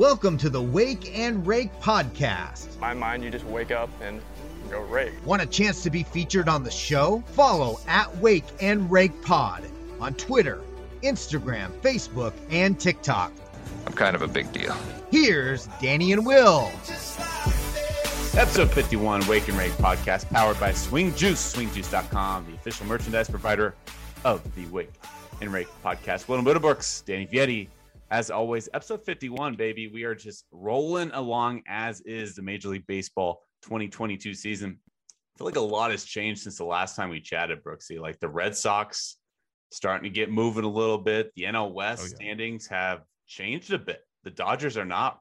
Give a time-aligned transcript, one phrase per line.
[0.00, 2.80] Welcome to the Wake and Rake podcast.
[2.80, 4.22] my mind, you just wake up and
[4.70, 5.12] go rake.
[5.26, 7.22] Want a chance to be featured on the show?
[7.32, 9.62] Follow at Wake and Rake Pod
[10.00, 10.62] on Twitter,
[11.02, 13.30] Instagram, Facebook, and TikTok.
[13.86, 14.74] I'm kind of a big deal.
[15.10, 16.70] Here's Danny and Will.
[18.38, 23.74] Episode 51, Wake and Rake podcast, powered by Swing Juice, swingjuice.com, the official merchandise provider
[24.24, 24.94] of the Wake
[25.42, 26.26] and Rake podcast.
[26.26, 27.68] Will Brooks, Danny Vietti.
[28.10, 29.86] As always, episode 51, baby.
[29.88, 34.78] We are just rolling along as is the Major League Baseball 2022 season.
[34.80, 38.00] I feel like a lot has changed since the last time we chatted, Brooksy.
[38.00, 39.16] Like the Red Sox
[39.70, 41.30] starting to get moving a little bit.
[41.36, 42.14] The NL West Oh, yeah.
[42.16, 44.00] standings have changed a bit.
[44.24, 45.20] The Dodgers are not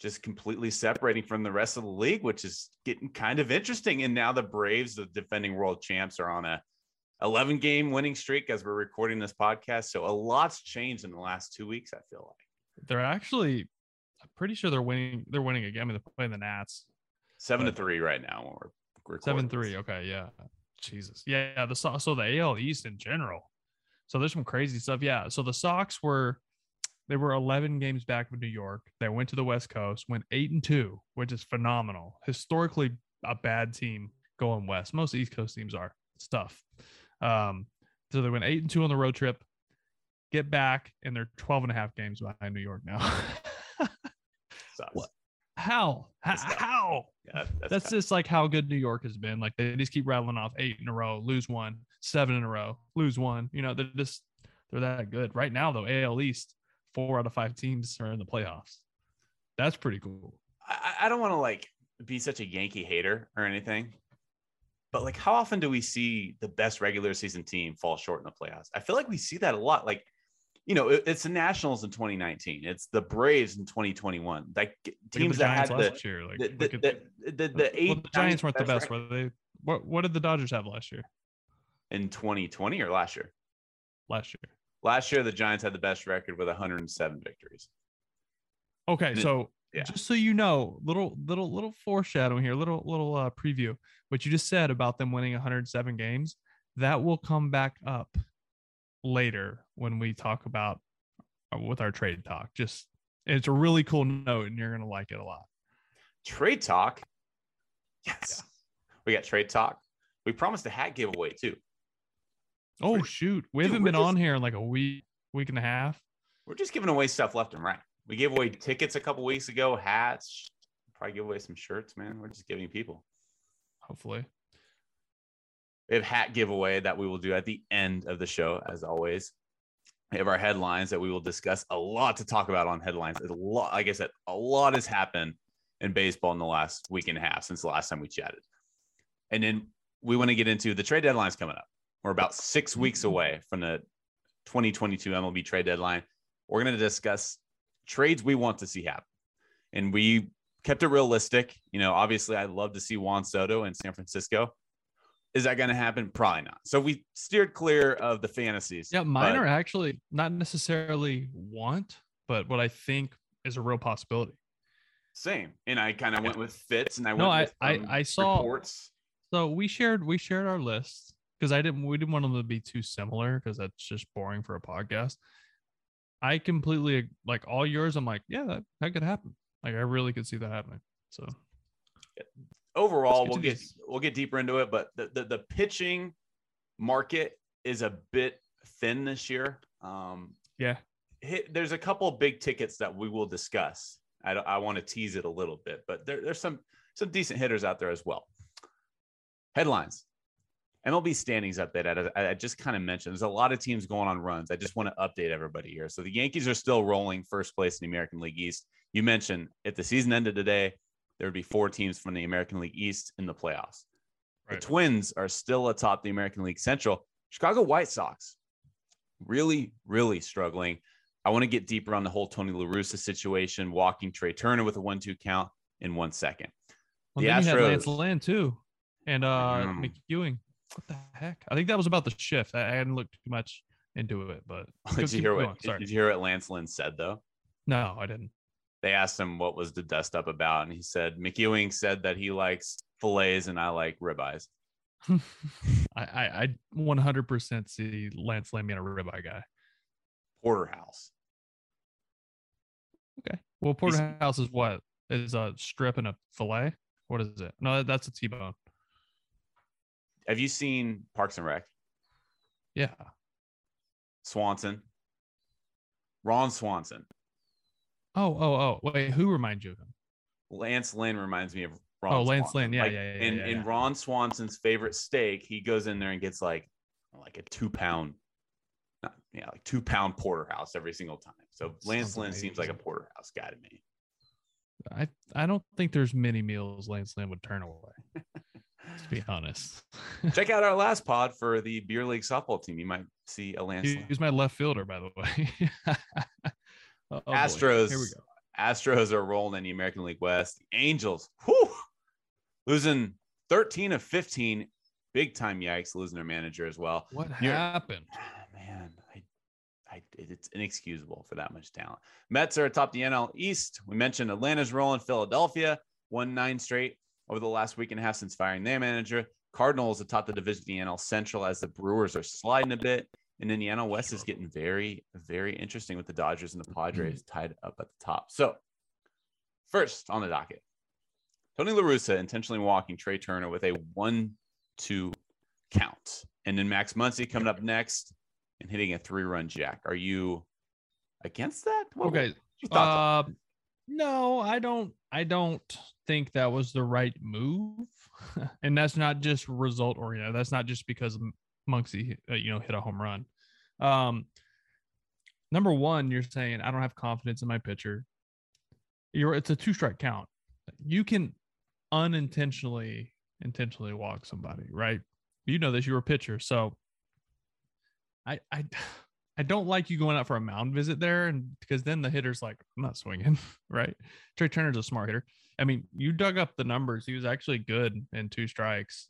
[0.00, 4.04] just completely separating from the rest of the league, which is getting kind of interesting.
[4.04, 6.62] And now the Braves, the defending world champs, are on a
[7.22, 9.84] 11 game winning streak as we're recording this podcast.
[9.90, 11.92] So a lot's changed in the last two weeks.
[11.94, 13.68] I feel like They're actually,
[14.22, 15.24] I'm pretty sure they're winning.
[15.28, 15.82] They're winning again.
[15.82, 16.86] I mean, they're playing the Nats.
[17.38, 18.70] seven to three right now when we're
[19.06, 20.28] recording Seven three, Okay, yeah.
[20.80, 21.22] Jesus.
[21.26, 21.66] Yeah.
[21.66, 23.50] The So the AL East in general.
[24.06, 25.02] So there's some crazy stuff.
[25.02, 25.28] Yeah.
[25.28, 26.40] So the Sox were
[27.08, 28.82] they were 11 games back of New York.
[29.00, 32.18] They went to the West Coast, went eight and two, which is phenomenal.
[32.24, 32.92] Historically,
[33.24, 34.94] a bad team going west.
[34.94, 35.92] Most East Coast teams are.
[36.14, 36.62] It's tough.
[37.20, 37.66] Um,
[38.12, 39.42] so they went eight and two on the road trip.
[40.32, 42.98] Get back, and they're 12 and a half games behind New York now.
[44.92, 45.10] What?
[45.56, 46.06] How?
[46.20, 46.32] How?
[46.32, 46.42] That's.
[46.54, 47.04] How?
[47.26, 47.90] Yeah, That's tough.
[47.92, 49.40] just like how good New York has been.
[49.40, 52.48] Like they just keep rattling off eight in a row, lose one, seven in a
[52.48, 53.50] row, lose one.
[53.52, 54.22] You know, they're just
[54.70, 55.34] they're that good.
[55.34, 56.54] Right now, though, AL East,
[56.94, 58.78] four out of five teams are in the playoffs.
[59.58, 60.34] That's pretty cool.
[60.66, 61.68] I, I don't want to like
[62.04, 63.92] be such a Yankee hater or anything,
[64.92, 68.24] but like, how often do we see the best regular season team fall short in
[68.24, 68.68] the playoffs?
[68.74, 69.86] I feel like we see that a lot.
[69.86, 70.04] Like,
[70.66, 74.46] you know, it- it's the Nationals in 2019, it's the Braves in 2021.
[74.56, 74.76] Like
[75.10, 77.88] teams the that had the last year, like the, the, at the, the, the eight
[77.88, 79.30] well, the Giants weren't the best, record were they?
[79.62, 81.02] What What did the Dodgers have last year?
[81.92, 83.32] in 2020 or last year.
[84.08, 84.54] Last year.
[84.84, 87.68] Last year, the Giants had the best record with 107 victories.
[88.88, 89.82] Okay, The- so yeah.
[89.84, 93.76] just so you know, little little little foreshadowing here, little little uh, preview.
[94.10, 96.36] What you just said about them winning 107 games,
[96.76, 98.16] that will come back up
[99.02, 100.80] later when we talk about
[101.54, 102.50] uh, with our trade talk.
[102.54, 102.86] Just
[103.24, 105.44] it's a really cool note, and you're gonna like it a lot.
[106.26, 107.02] Trade talk.
[108.06, 108.42] Yes.
[109.06, 109.78] We got trade talk.
[110.26, 111.56] We promised a hat giveaway too.
[112.82, 115.58] Oh We're- shoot, we dude, haven't been on here in like a week, week and
[115.58, 116.00] a half.
[116.46, 117.78] We're just giving away stuff left and right.
[118.08, 120.50] We gave away tickets a couple weeks ago, hats,
[120.94, 122.18] probably give away some shirts, man.
[122.20, 123.04] We're just giving people.
[123.90, 124.24] Hopefully,
[125.88, 128.84] We have hat giveaway that we will do at the end of the show, as
[128.84, 129.32] always.
[130.12, 131.66] We have our headlines that we will discuss.
[131.70, 133.18] A lot to talk about on headlines.
[133.20, 135.34] A lot, like I said, a lot has happened
[135.80, 138.38] in baseball in the last week and a half since the last time we chatted.
[139.32, 139.66] And then
[140.02, 141.66] we want to get into the trade deadline's coming up.
[142.04, 142.82] We're about six mm-hmm.
[142.82, 143.78] weeks away from the
[144.46, 146.04] 2022 MLB trade deadline.
[146.46, 147.38] We're going to discuss
[147.88, 149.02] trades we want to see happen.
[149.72, 150.30] And we
[150.64, 151.56] kept it realistic.
[151.72, 154.52] You know, obviously, I'd love to see Juan Soto in San Francisco.
[155.34, 156.10] Is that going to happen?
[156.12, 156.58] Probably not.
[156.64, 158.88] So we steered clear of the fantasies.
[158.92, 163.78] yeah, mine but are actually not necessarily want, but what I think is a real
[163.78, 164.32] possibility.
[165.12, 165.52] same.
[165.66, 167.32] And I kind of went with fits, and I No, went.
[167.32, 168.90] I- with, I- um, I saw- reports.
[169.32, 172.42] So we shared we shared our lists because I didn't we didn't want them to
[172.42, 175.16] be too similar because that's just boring for a podcast.
[176.20, 177.94] I completely like all yours.
[177.96, 179.36] I'm like, yeah, that, that could happen.
[179.62, 180.80] Like I really could see that happening.
[181.10, 181.26] So.
[182.76, 183.74] Overall get we'll get these.
[183.86, 186.14] we'll get deeper into it but the, the the pitching
[186.78, 187.32] market
[187.64, 188.40] is a bit
[188.80, 189.58] thin this year.
[189.82, 190.76] Um yeah,
[191.20, 193.98] hit, there's a couple of big tickets that we will discuss.
[194.24, 196.60] I, I want to tease it a little bit but there, there's some
[196.94, 198.26] some decent hitters out there as well.
[199.54, 200.04] Headlines.
[200.86, 202.10] Mlb standings update.
[202.16, 204.50] I, I just kind of mentioned there's a lot of teams going on runs.
[204.50, 205.90] I just want to update everybody here.
[205.90, 209.48] So the yankees are still rolling first place in the american league east you mentioned
[209.64, 210.74] if the season ended today
[211.18, 213.84] there would be four teams from the American League East in the playoffs.
[214.48, 214.58] Right.
[214.60, 217.06] The Twins are still atop the American League Central.
[217.28, 218.36] Chicago White Sox
[219.26, 220.78] really, really struggling.
[221.24, 224.64] I want to get deeper on the whole Tony La Russa situation, walking Trea Turner
[224.64, 225.50] with a one-two count
[225.82, 226.48] in one second.
[227.14, 228.56] well, The then you had Lance Lynn too,
[229.06, 229.92] and uh Mm.
[230.10, 230.38] McEwing.
[230.74, 231.44] What the heck?
[231.50, 232.54] I think that was about the shift.
[232.54, 233.62] I, I hadn't looked too much
[233.96, 234.66] into it, but
[234.96, 235.60] Did you hear what?
[235.62, 237.20] Sorry, Did you hear what Lance Lynn said though?
[237.66, 238.30] no, I didn't.
[238.82, 242.16] They asked him what was the dust up about, and he said McEwing said that
[242.16, 244.46] he likes fillets and I like ribeyes.
[245.08, 245.18] I,
[245.96, 249.42] I I 100% see Lance Lynn being a ribeye guy.
[250.42, 251.10] Porterhouse.
[253.20, 253.38] Okay.
[253.60, 254.80] Well, porterhouse is what
[255.10, 256.74] is a strip and a fillet.
[257.08, 257.52] What is it?
[257.60, 258.54] No, that's a T-bone.
[260.26, 261.64] Have you seen Parks and Rec?
[262.74, 262.94] Yeah.
[264.22, 264.82] Swanson.
[266.22, 267.04] Ron Swanson.
[268.20, 268.80] Oh, oh, oh.
[268.82, 269.92] Wait, who reminds you of him?
[270.50, 271.72] Lance Lynn reminds me of
[272.02, 272.12] Ron.
[272.14, 272.60] Oh, Lance Swanson.
[272.60, 272.72] Lynn.
[272.72, 273.22] Yeah, Like, yeah, yeah.
[273.22, 273.64] in yeah, in.
[273.64, 276.68] Ron Swanson's favorite steak, he goes in there and gets like
[277.14, 278.14] like a two pound,
[279.02, 281.34] not, yeah, like two pound porterhouse every single time.
[281.50, 283.82] So Lance Lynn seems like a porterhouse guy to me.
[284.92, 288.22] I I don't think there's many meals Lance Lynn would turn away.
[289.02, 289.82] to be honest.
[290.32, 292.78] Check out our last pod for the beer league softball team.
[292.78, 293.88] You might see a Lance.
[293.88, 295.70] He- He's my left fielder, by the way.
[297.10, 297.32] Oh, boy.
[297.32, 297.88] Astros.
[297.88, 298.22] Here we go.
[298.58, 300.62] Astros are rolling in the American League West.
[300.72, 301.68] Angels, whew,
[302.66, 303.14] losing
[303.48, 304.66] 13 of 15.
[305.12, 307.06] Big time yikes, losing their manager as well.
[307.12, 308.04] What You're- happened?
[308.14, 309.22] Ah, man, I,
[309.90, 311.98] I, it's inexcusable for that much talent.
[312.28, 313.80] Mets are atop the NL East.
[313.86, 315.00] We mentioned Atlanta's rolling.
[315.00, 315.78] Philadelphia
[316.10, 316.96] won nine straight
[317.28, 319.26] over the last week and a half since firing their manager.
[319.52, 323.08] Cardinals atop the division of the NL Central as the Brewers are sliding a bit.
[323.40, 326.70] And then the NL West is getting very, very interesting with the Dodgers and the
[326.74, 328.30] Padres tied up at the top.
[328.30, 328.56] So,
[329.70, 330.62] first on the docket,
[331.56, 335.12] Tony La Russa intentionally walking Trea Turner with a one-two
[335.70, 338.12] count, and then Max Muncy coming up next
[338.60, 339.80] and hitting a three-run jack.
[339.86, 340.44] Are you
[341.24, 341.84] against that?
[341.94, 342.26] What- Okay.
[342.28, 342.94] what's your thoughts
[343.28, 343.34] on Uh,
[343.88, 344.92] no, I don't.
[345.10, 345.76] I don't
[346.06, 347.88] think that was the right move,
[348.62, 350.34] and that's not just result oriented.
[350.34, 351.18] That's not just because
[351.72, 353.26] M- Muncy, uh, you know, hit a home run.
[353.80, 354.26] Um,
[355.52, 358.04] number one, you're saying I don't have confidence in my pitcher.
[359.12, 360.28] You're it's a two strike count.
[360.84, 361.34] You can
[361.92, 363.12] unintentionally
[363.42, 365.00] intentionally walk somebody, right?
[365.46, 365.86] You know this.
[365.86, 366.76] You were a pitcher, so
[368.26, 368.64] I I
[369.38, 372.10] I don't like you going out for a mound visit there, and because then the
[372.10, 373.38] hitter's like, I'm not swinging,
[373.70, 373.96] right?
[374.36, 375.24] Trea Turner's a smart hitter.
[375.58, 377.04] I mean, you dug up the numbers.
[377.06, 379.08] He was actually good in two strikes.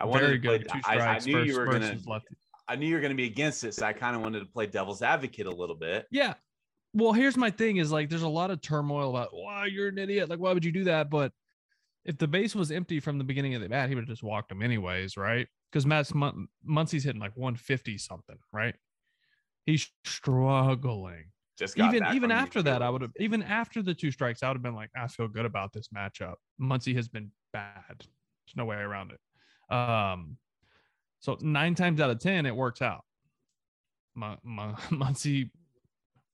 [0.00, 0.68] I wanted Very to play- good.
[0.68, 2.36] Two I- I strikes knew you were gonna- lefty.
[2.68, 4.46] I knew you were going to be against it, so I kind of wanted to
[4.46, 6.06] play devil's advocate a little bit.
[6.12, 6.34] Yeah.
[6.94, 9.98] Well, here's my thing: is like there's a lot of turmoil about why you're an
[9.98, 10.28] idiot.
[10.28, 11.10] Like, why would you do that?
[11.10, 11.32] But
[12.04, 14.22] if the base was empty from the beginning of the bat, he would have just
[14.22, 15.46] walked him anyways, right?
[15.70, 18.74] Because Max Mun- Muncy's hitting like 150 something, right?
[19.66, 21.26] He's struggling.
[21.58, 24.56] Just even even after that, I would have even after the two strikes, I would
[24.56, 26.36] have been like, I feel good about this matchup.
[26.60, 27.82] Muncy has been bad.
[27.98, 29.20] There's no way around it.
[29.70, 30.36] Um,
[31.20, 33.04] so nine times out of ten, it works out.
[34.14, 35.50] Mun- Mun- Muncy,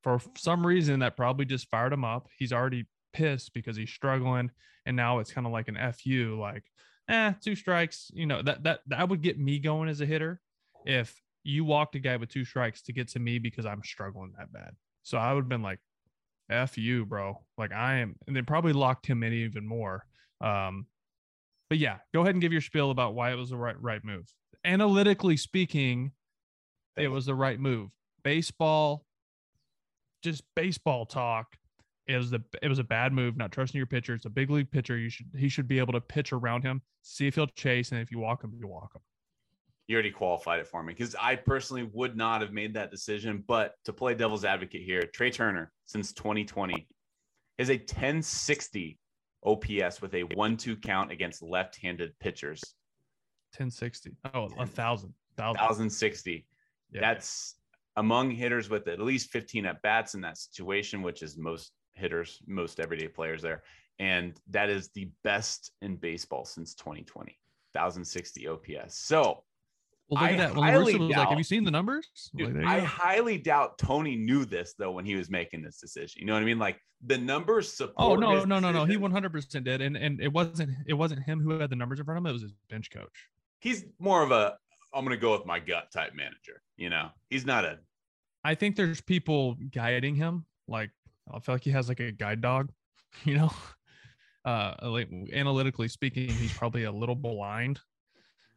[0.02, 2.28] for some reason, that probably just fired him up.
[2.38, 4.50] He's already pissed because he's struggling,
[4.84, 6.64] and now it's kind of like an fu, like,
[7.08, 8.10] eh, two strikes.
[8.14, 10.40] You know that that that would get me going as a hitter
[10.84, 14.32] if you walked a guy with two strikes to get to me because I'm struggling
[14.38, 14.74] that bad.
[15.02, 15.78] So I would have been like,
[16.50, 17.44] F you, bro.
[17.56, 20.04] Like I am, and then probably locked him in even more.
[20.40, 20.86] Um,
[21.68, 24.04] but yeah, go ahead and give your spiel about why it was the right right
[24.04, 24.32] move.
[24.64, 26.12] Analytically speaking,
[26.96, 27.90] it was the right move.
[28.22, 29.04] Baseball,
[30.22, 31.56] just baseball talk.
[32.06, 33.36] It was the it was a bad move.
[33.36, 34.14] Not trusting your pitcher.
[34.14, 34.96] It's a big league pitcher.
[34.96, 38.00] You should he should be able to pitch around him, see if he'll chase, and
[38.00, 39.02] if you walk him, you walk him.
[39.88, 43.44] You already qualified it for me because I personally would not have made that decision.
[43.46, 46.88] But to play devil's advocate here, Trea Turner since 2020
[47.58, 48.98] is a 1060
[49.46, 52.62] OPS with a one-two count against left-handed pitchers.
[53.52, 54.16] 1060.
[54.34, 55.14] Oh, a thousand.
[55.36, 55.60] Thousand.
[55.60, 56.46] 1060.
[56.92, 57.00] Yeah.
[57.00, 57.54] That's
[57.96, 62.40] among hitters with at least 15 at bats in that situation, which is most hitters,
[62.46, 63.62] most everyday players there.
[63.98, 67.38] And that is the best in baseball since 2020,
[67.72, 68.98] 1060 OPS.
[68.98, 69.44] So
[70.08, 70.52] Well, look I at that.
[70.54, 72.80] Well, La highly Russa was like, doubt- "Have you seen the numbers?" Dude, like, I
[72.80, 72.86] go.
[72.86, 76.20] highly doubt Tony knew this though when he was making this decision.
[76.20, 76.58] You know what I mean?
[76.58, 77.94] Like the numbers support.
[77.98, 78.84] Oh no, no, no, no.
[78.84, 81.98] He 100 percent did, and and it wasn't it wasn't him who had the numbers
[81.98, 82.30] in front of him.
[82.30, 83.28] It was his bench coach.
[83.58, 84.56] He's more of a
[84.94, 86.62] I'm gonna go with my gut type manager.
[86.76, 87.78] You know, he's not a
[88.44, 90.46] I think there's people guiding him.
[90.68, 90.90] Like
[91.32, 92.70] I feel like he has like a guide dog.
[93.24, 93.50] You know,
[94.44, 97.80] uh, like analytically speaking, he's probably a little blind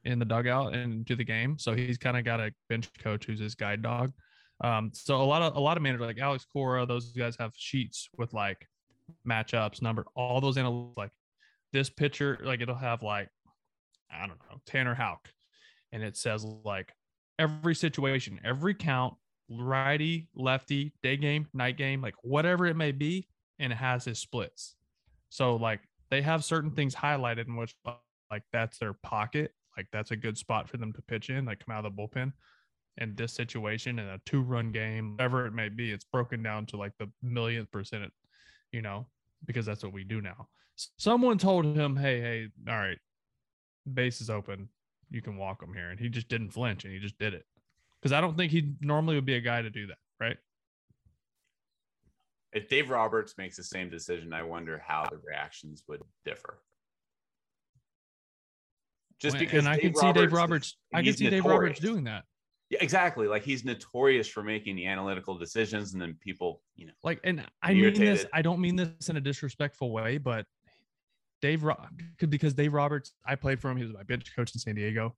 [0.06, 1.58] in the dugout and to the game.
[1.58, 4.12] So he's kind of got a bench coach who's his guide dog.
[4.62, 7.54] Um, so a lot of a lot of managers like Alex Cora, those guys have
[7.56, 8.68] sheets with like
[9.28, 10.98] matchups, number, all those analytics.
[10.98, 11.12] Like
[11.72, 13.30] this pitcher, like it'll have like
[14.12, 15.30] I don't know Tanner Houck,
[15.92, 16.94] and it says like
[17.38, 19.14] every situation, every count,
[19.50, 23.28] righty, lefty, day game, night game, like whatever it may be,
[23.60, 24.76] and it has his splits.
[25.30, 25.80] So like
[26.10, 27.74] they have certain things highlighted in which
[28.32, 31.66] like that's their pocket, like that's a good spot for them to pitch in, like
[31.66, 32.34] come out of the bullpen.
[32.98, 36.78] In this situation, in a two-run game, whatever it may be, it's broken down to
[36.78, 38.12] like the millionth percent
[38.74, 39.08] you know,
[39.46, 40.50] because that's what we do now.
[40.98, 43.00] Someone told him, "Hey, hey, all right,
[43.92, 44.68] base is open.
[45.10, 47.46] You can walk him here," and he just didn't flinch, and he just did it.
[48.02, 50.38] Because I don't think he normally would be a guy to do that, right?
[52.52, 56.60] If Dave Roberts makes the same decision, I wonder how the reactions would differ.
[59.20, 60.78] Just Well, because and I Dave can see Dave Roberts.
[60.94, 62.24] I can see Dave Roberts doing that.
[62.70, 63.28] Yeah, exactly.
[63.28, 67.46] Like he's notorious for making the analytical decisions, and then people, you know, Like, and
[67.64, 68.26] I mean this.
[68.32, 70.46] I don't mean this in a disrespectful way, but
[71.42, 71.84] Dave, Ro-
[72.30, 73.78] because Dave Roberts, I played for him.
[73.78, 75.16] He was my bench coach in San Diego.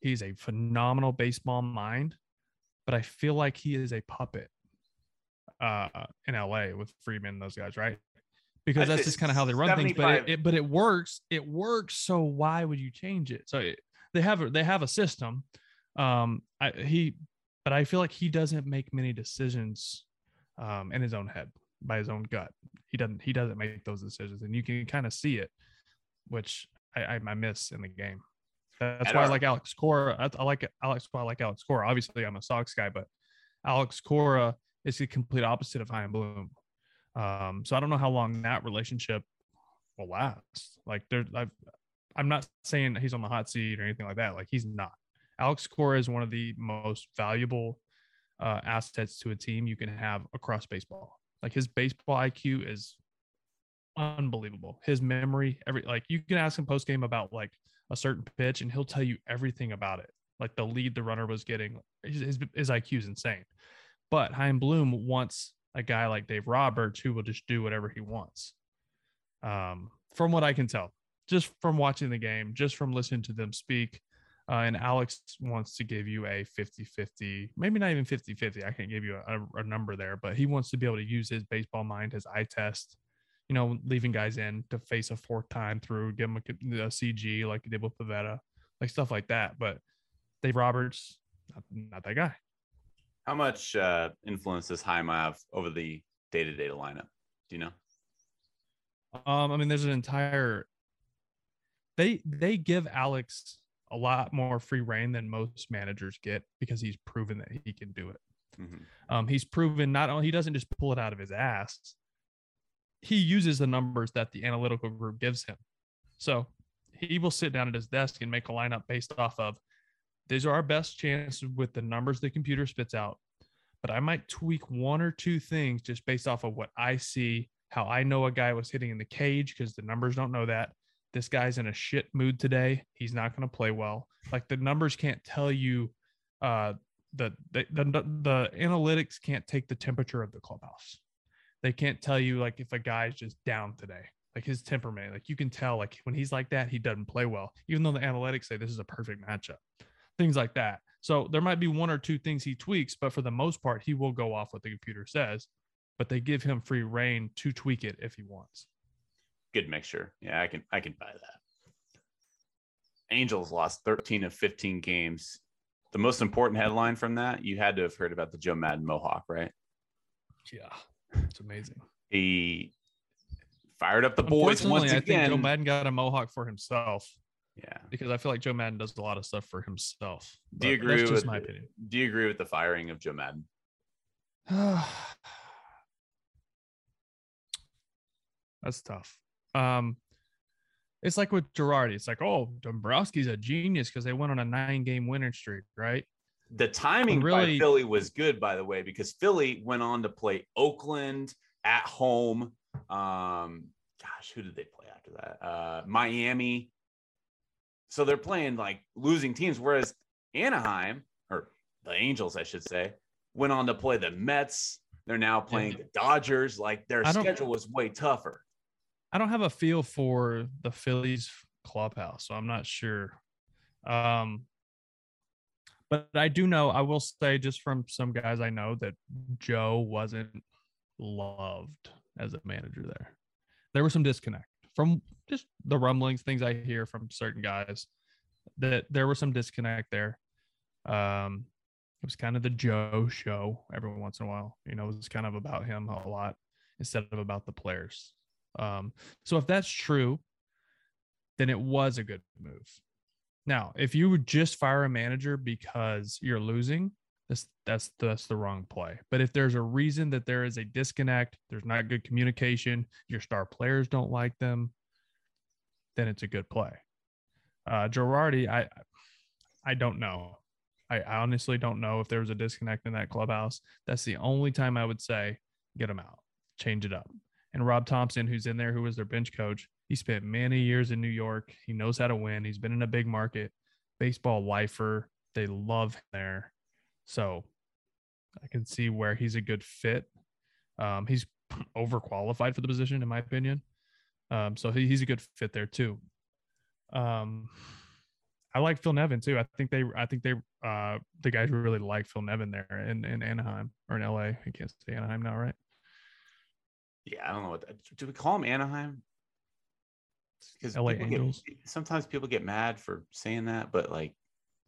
[0.00, 2.16] He's a phenomenal baseball mind,
[2.86, 4.48] but I feel like he is a puppet
[5.60, 5.88] uh,
[6.26, 7.98] in LA with Freeman and those guys, right?
[8.66, 9.92] Because I'd that's just kind of how they run things.
[9.92, 11.20] But it, it, but it works.
[11.30, 11.96] It works.
[11.96, 13.42] So why would you change it?
[13.46, 13.78] So it,
[14.14, 15.44] they have a, they have a system.
[15.96, 17.16] Um, I, he,
[17.64, 20.04] but I feel like he doesn't make many decisions
[20.58, 21.50] um, in his own head
[21.82, 22.50] by his own gut.
[22.90, 25.50] He doesn't he doesn't make those decisions, and you can kind of see it,
[26.28, 26.66] which
[26.96, 28.20] I, I, I miss in the game.
[28.80, 30.16] That's At why I like Alex Cora.
[30.18, 31.08] I, I like Alex.
[31.10, 31.88] Why I like Alex Cora.
[31.88, 33.06] Obviously, I'm a Sox guy, but
[33.66, 36.50] Alex Cora is the complete opposite of Chaim Bloom.
[37.16, 39.22] Um, so I don't know how long that relationship
[39.98, 40.78] will last.
[40.86, 41.50] Like there, I've,
[42.16, 44.34] I'm not saying he's on the hot seat or anything like that.
[44.34, 44.92] Like he's not.
[45.38, 47.80] Alex Cora is one of the most valuable
[48.40, 51.18] uh, assets to a team you can have across baseball.
[51.42, 52.96] Like his baseball IQ is
[53.96, 54.80] unbelievable.
[54.84, 57.50] His memory, every like you can ask him post game about like
[57.90, 60.10] a certain pitch, and he'll tell you everything about it.
[60.40, 63.44] Like the lead the runner was getting, his, his, his IQ is insane.
[64.10, 68.00] But Chaim Bloom wants a guy like Dave Roberts who will just do whatever he
[68.00, 68.54] wants.
[69.42, 70.92] Um, from what I can tell,
[71.28, 74.00] just from watching the game, just from listening to them speak.
[74.50, 78.62] Uh, and Alex wants to give you a 50 50, maybe not even 50 50.
[78.62, 81.02] I can't give you a, a number there, but he wants to be able to
[81.02, 82.96] use his baseball mind, his eye test,
[83.48, 86.88] you know, leaving guys in to face a fourth time through, give him a, a
[86.88, 88.38] CG like he did with Pivetta,
[88.82, 89.58] like stuff like that.
[89.58, 89.78] But
[90.42, 91.18] Dave Roberts,
[91.54, 92.34] not, not that guy.
[93.26, 97.08] How much uh, influence does Chaim have over the day to day lineup?
[97.48, 97.70] Do you know?
[99.26, 100.66] Um, I mean, there's an entire
[101.96, 103.58] they they give Alex
[103.90, 107.92] a lot more free reign than most managers get because he's proven that he can
[107.92, 108.20] do it.
[108.58, 108.84] Mhm.
[109.08, 111.94] Um, he's proven not only he doesn't just pull it out of his ass,
[113.02, 115.56] he uses the numbers that the analytical group gives him.
[116.18, 116.46] So
[116.92, 119.58] he will sit down at his desk and make a lineup based off of
[120.28, 123.18] these are our best chances with the numbers the computer spits out.
[123.82, 127.50] But I might tweak one or two things just based off of what I see,
[127.68, 130.46] how I know a guy was hitting in the cage because the numbers don't know
[130.46, 130.70] that.
[131.12, 132.84] This guy's in a shit mood today.
[132.94, 134.08] He's not going to play well.
[134.32, 135.90] Like the numbers can't tell you
[136.40, 136.74] uh,
[137.14, 140.98] the, the the the analytics can't take the temperature of the clubhouse.
[141.62, 144.02] They can't tell you like if a guy's just down today,
[144.34, 145.12] like his temperament.
[145.12, 147.92] Like you can tell like when he's like that, he doesn't play well, even though
[147.92, 149.56] the analytics say this is a perfect matchup.
[150.18, 150.80] Things like that.
[151.00, 153.82] So there might be one or two things he tweaks, but for the most part,
[153.82, 155.48] he will go off what the computer says.
[155.98, 158.66] But they give him free reign to tweak it if he wants.
[159.52, 160.12] Good mixture.
[160.20, 162.00] Yeah, I can I can buy that.
[163.10, 165.38] Angels lost 13 of 15 games.
[165.92, 168.84] The most important headline from that, you had to have heard about the Joe Maddon
[168.84, 169.52] Mohawk, right?
[170.52, 170.70] Yeah,
[171.22, 171.80] it's amazing.
[172.08, 172.72] He
[173.78, 175.36] fired up the boys once think Joe.
[175.36, 177.14] Maddon got a mohawk for himself
[177.56, 177.78] yeah.
[177.90, 180.36] because I feel like Joe Maddon does a lot of stuff for himself.
[180.56, 181.68] Do you agree That's just with my opinion.
[181.88, 183.44] Do you agree with the firing of Joe Maddon?
[188.62, 189.16] That's tough.
[189.54, 189.96] Um,
[191.02, 191.94] it's like with Girardi.
[191.94, 196.04] It's like, oh, Dombrowski's a genius because they went on a nine-game winning streak, right?
[196.50, 200.08] The timing really- by Philly was good, by the way, because Philly went on to
[200.08, 202.52] play Oakland at home.
[202.88, 203.64] Um,
[204.00, 205.46] gosh, who did they play after that?
[205.46, 206.70] Uh, Miami.
[207.94, 209.94] So they're playing like losing teams, whereas
[210.34, 211.50] Anaheim or
[211.84, 212.92] the Angels, I should say,
[213.34, 214.80] went on to play the Mets.
[215.06, 216.58] They're now playing the Dodgers.
[216.58, 218.40] Like their schedule was way tougher.
[219.12, 221.30] I don't have a feel for the Phillies
[221.62, 223.12] clubhouse, so I'm not sure.
[223.86, 224.46] Um,
[225.88, 228.94] but I do know, I will say, just from some guys I know, that
[229.38, 230.42] Joe wasn't
[230.98, 233.12] loved as a manager there.
[233.72, 237.86] There was some disconnect from just the rumblings, things I hear from certain guys,
[238.58, 240.18] that there was some disconnect there.
[240.86, 241.46] Um,
[242.02, 244.58] it was kind of the Joe show every once in a while.
[244.66, 246.36] You know, it was kind of about him a lot
[246.78, 248.12] instead of about the players.
[248.58, 248.92] Um,
[249.24, 250.20] so if that's true,
[251.38, 252.68] then it was a good move.
[253.46, 256.92] Now, if you would just fire a manager because you're losing,
[257.28, 258.98] that's that's that's the wrong play.
[259.10, 263.20] But if there's a reason that there is a disconnect, there's not good communication, your
[263.20, 264.72] star players don't like them,
[265.96, 266.72] then it's a good play.
[267.66, 268.68] Uh Girardi, I
[269.64, 270.38] I don't know.
[270.90, 273.60] I honestly don't know if there was a disconnect in that clubhouse.
[273.86, 275.38] That's the only time I would say
[275.78, 276.18] get him out,
[276.58, 277.10] change it up.
[277.54, 280.90] And Rob Thomson, who's in there, who was their bench coach, he spent many years
[280.90, 281.54] in New York.
[281.66, 282.44] He knows how to win.
[282.44, 283.52] He's been in a big market,
[284.00, 285.08] baseball lifer.
[285.34, 286.53] They love him there.
[287.04, 287.44] So
[288.42, 290.04] I can see where he's a good fit.
[290.78, 291.26] Um, he's
[291.76, 293.62] overqualified for the position, in my opinion.
[294.30, 295.98] Um, so he, he's a good fit there too.
[296.92, 297.48] Um,
[298.54, 299.38] I like Phil Nevin too.
[299.38, 300.34] I think they, I think they,
[300.64, 304.20] uh, the guys really like Phil Nevin there in, in Anaheim or in LA.
[304.20, 305.54] I can't say Anaheim now, right?
[307.04, 307.66] Yeah, I don't know what.
[307.66, 309.02] That, do we call him Anaheim?
[310.60, 311.42] Because LA Angels.
[311.64, 314.12] sometimes people get mad for saying that, but like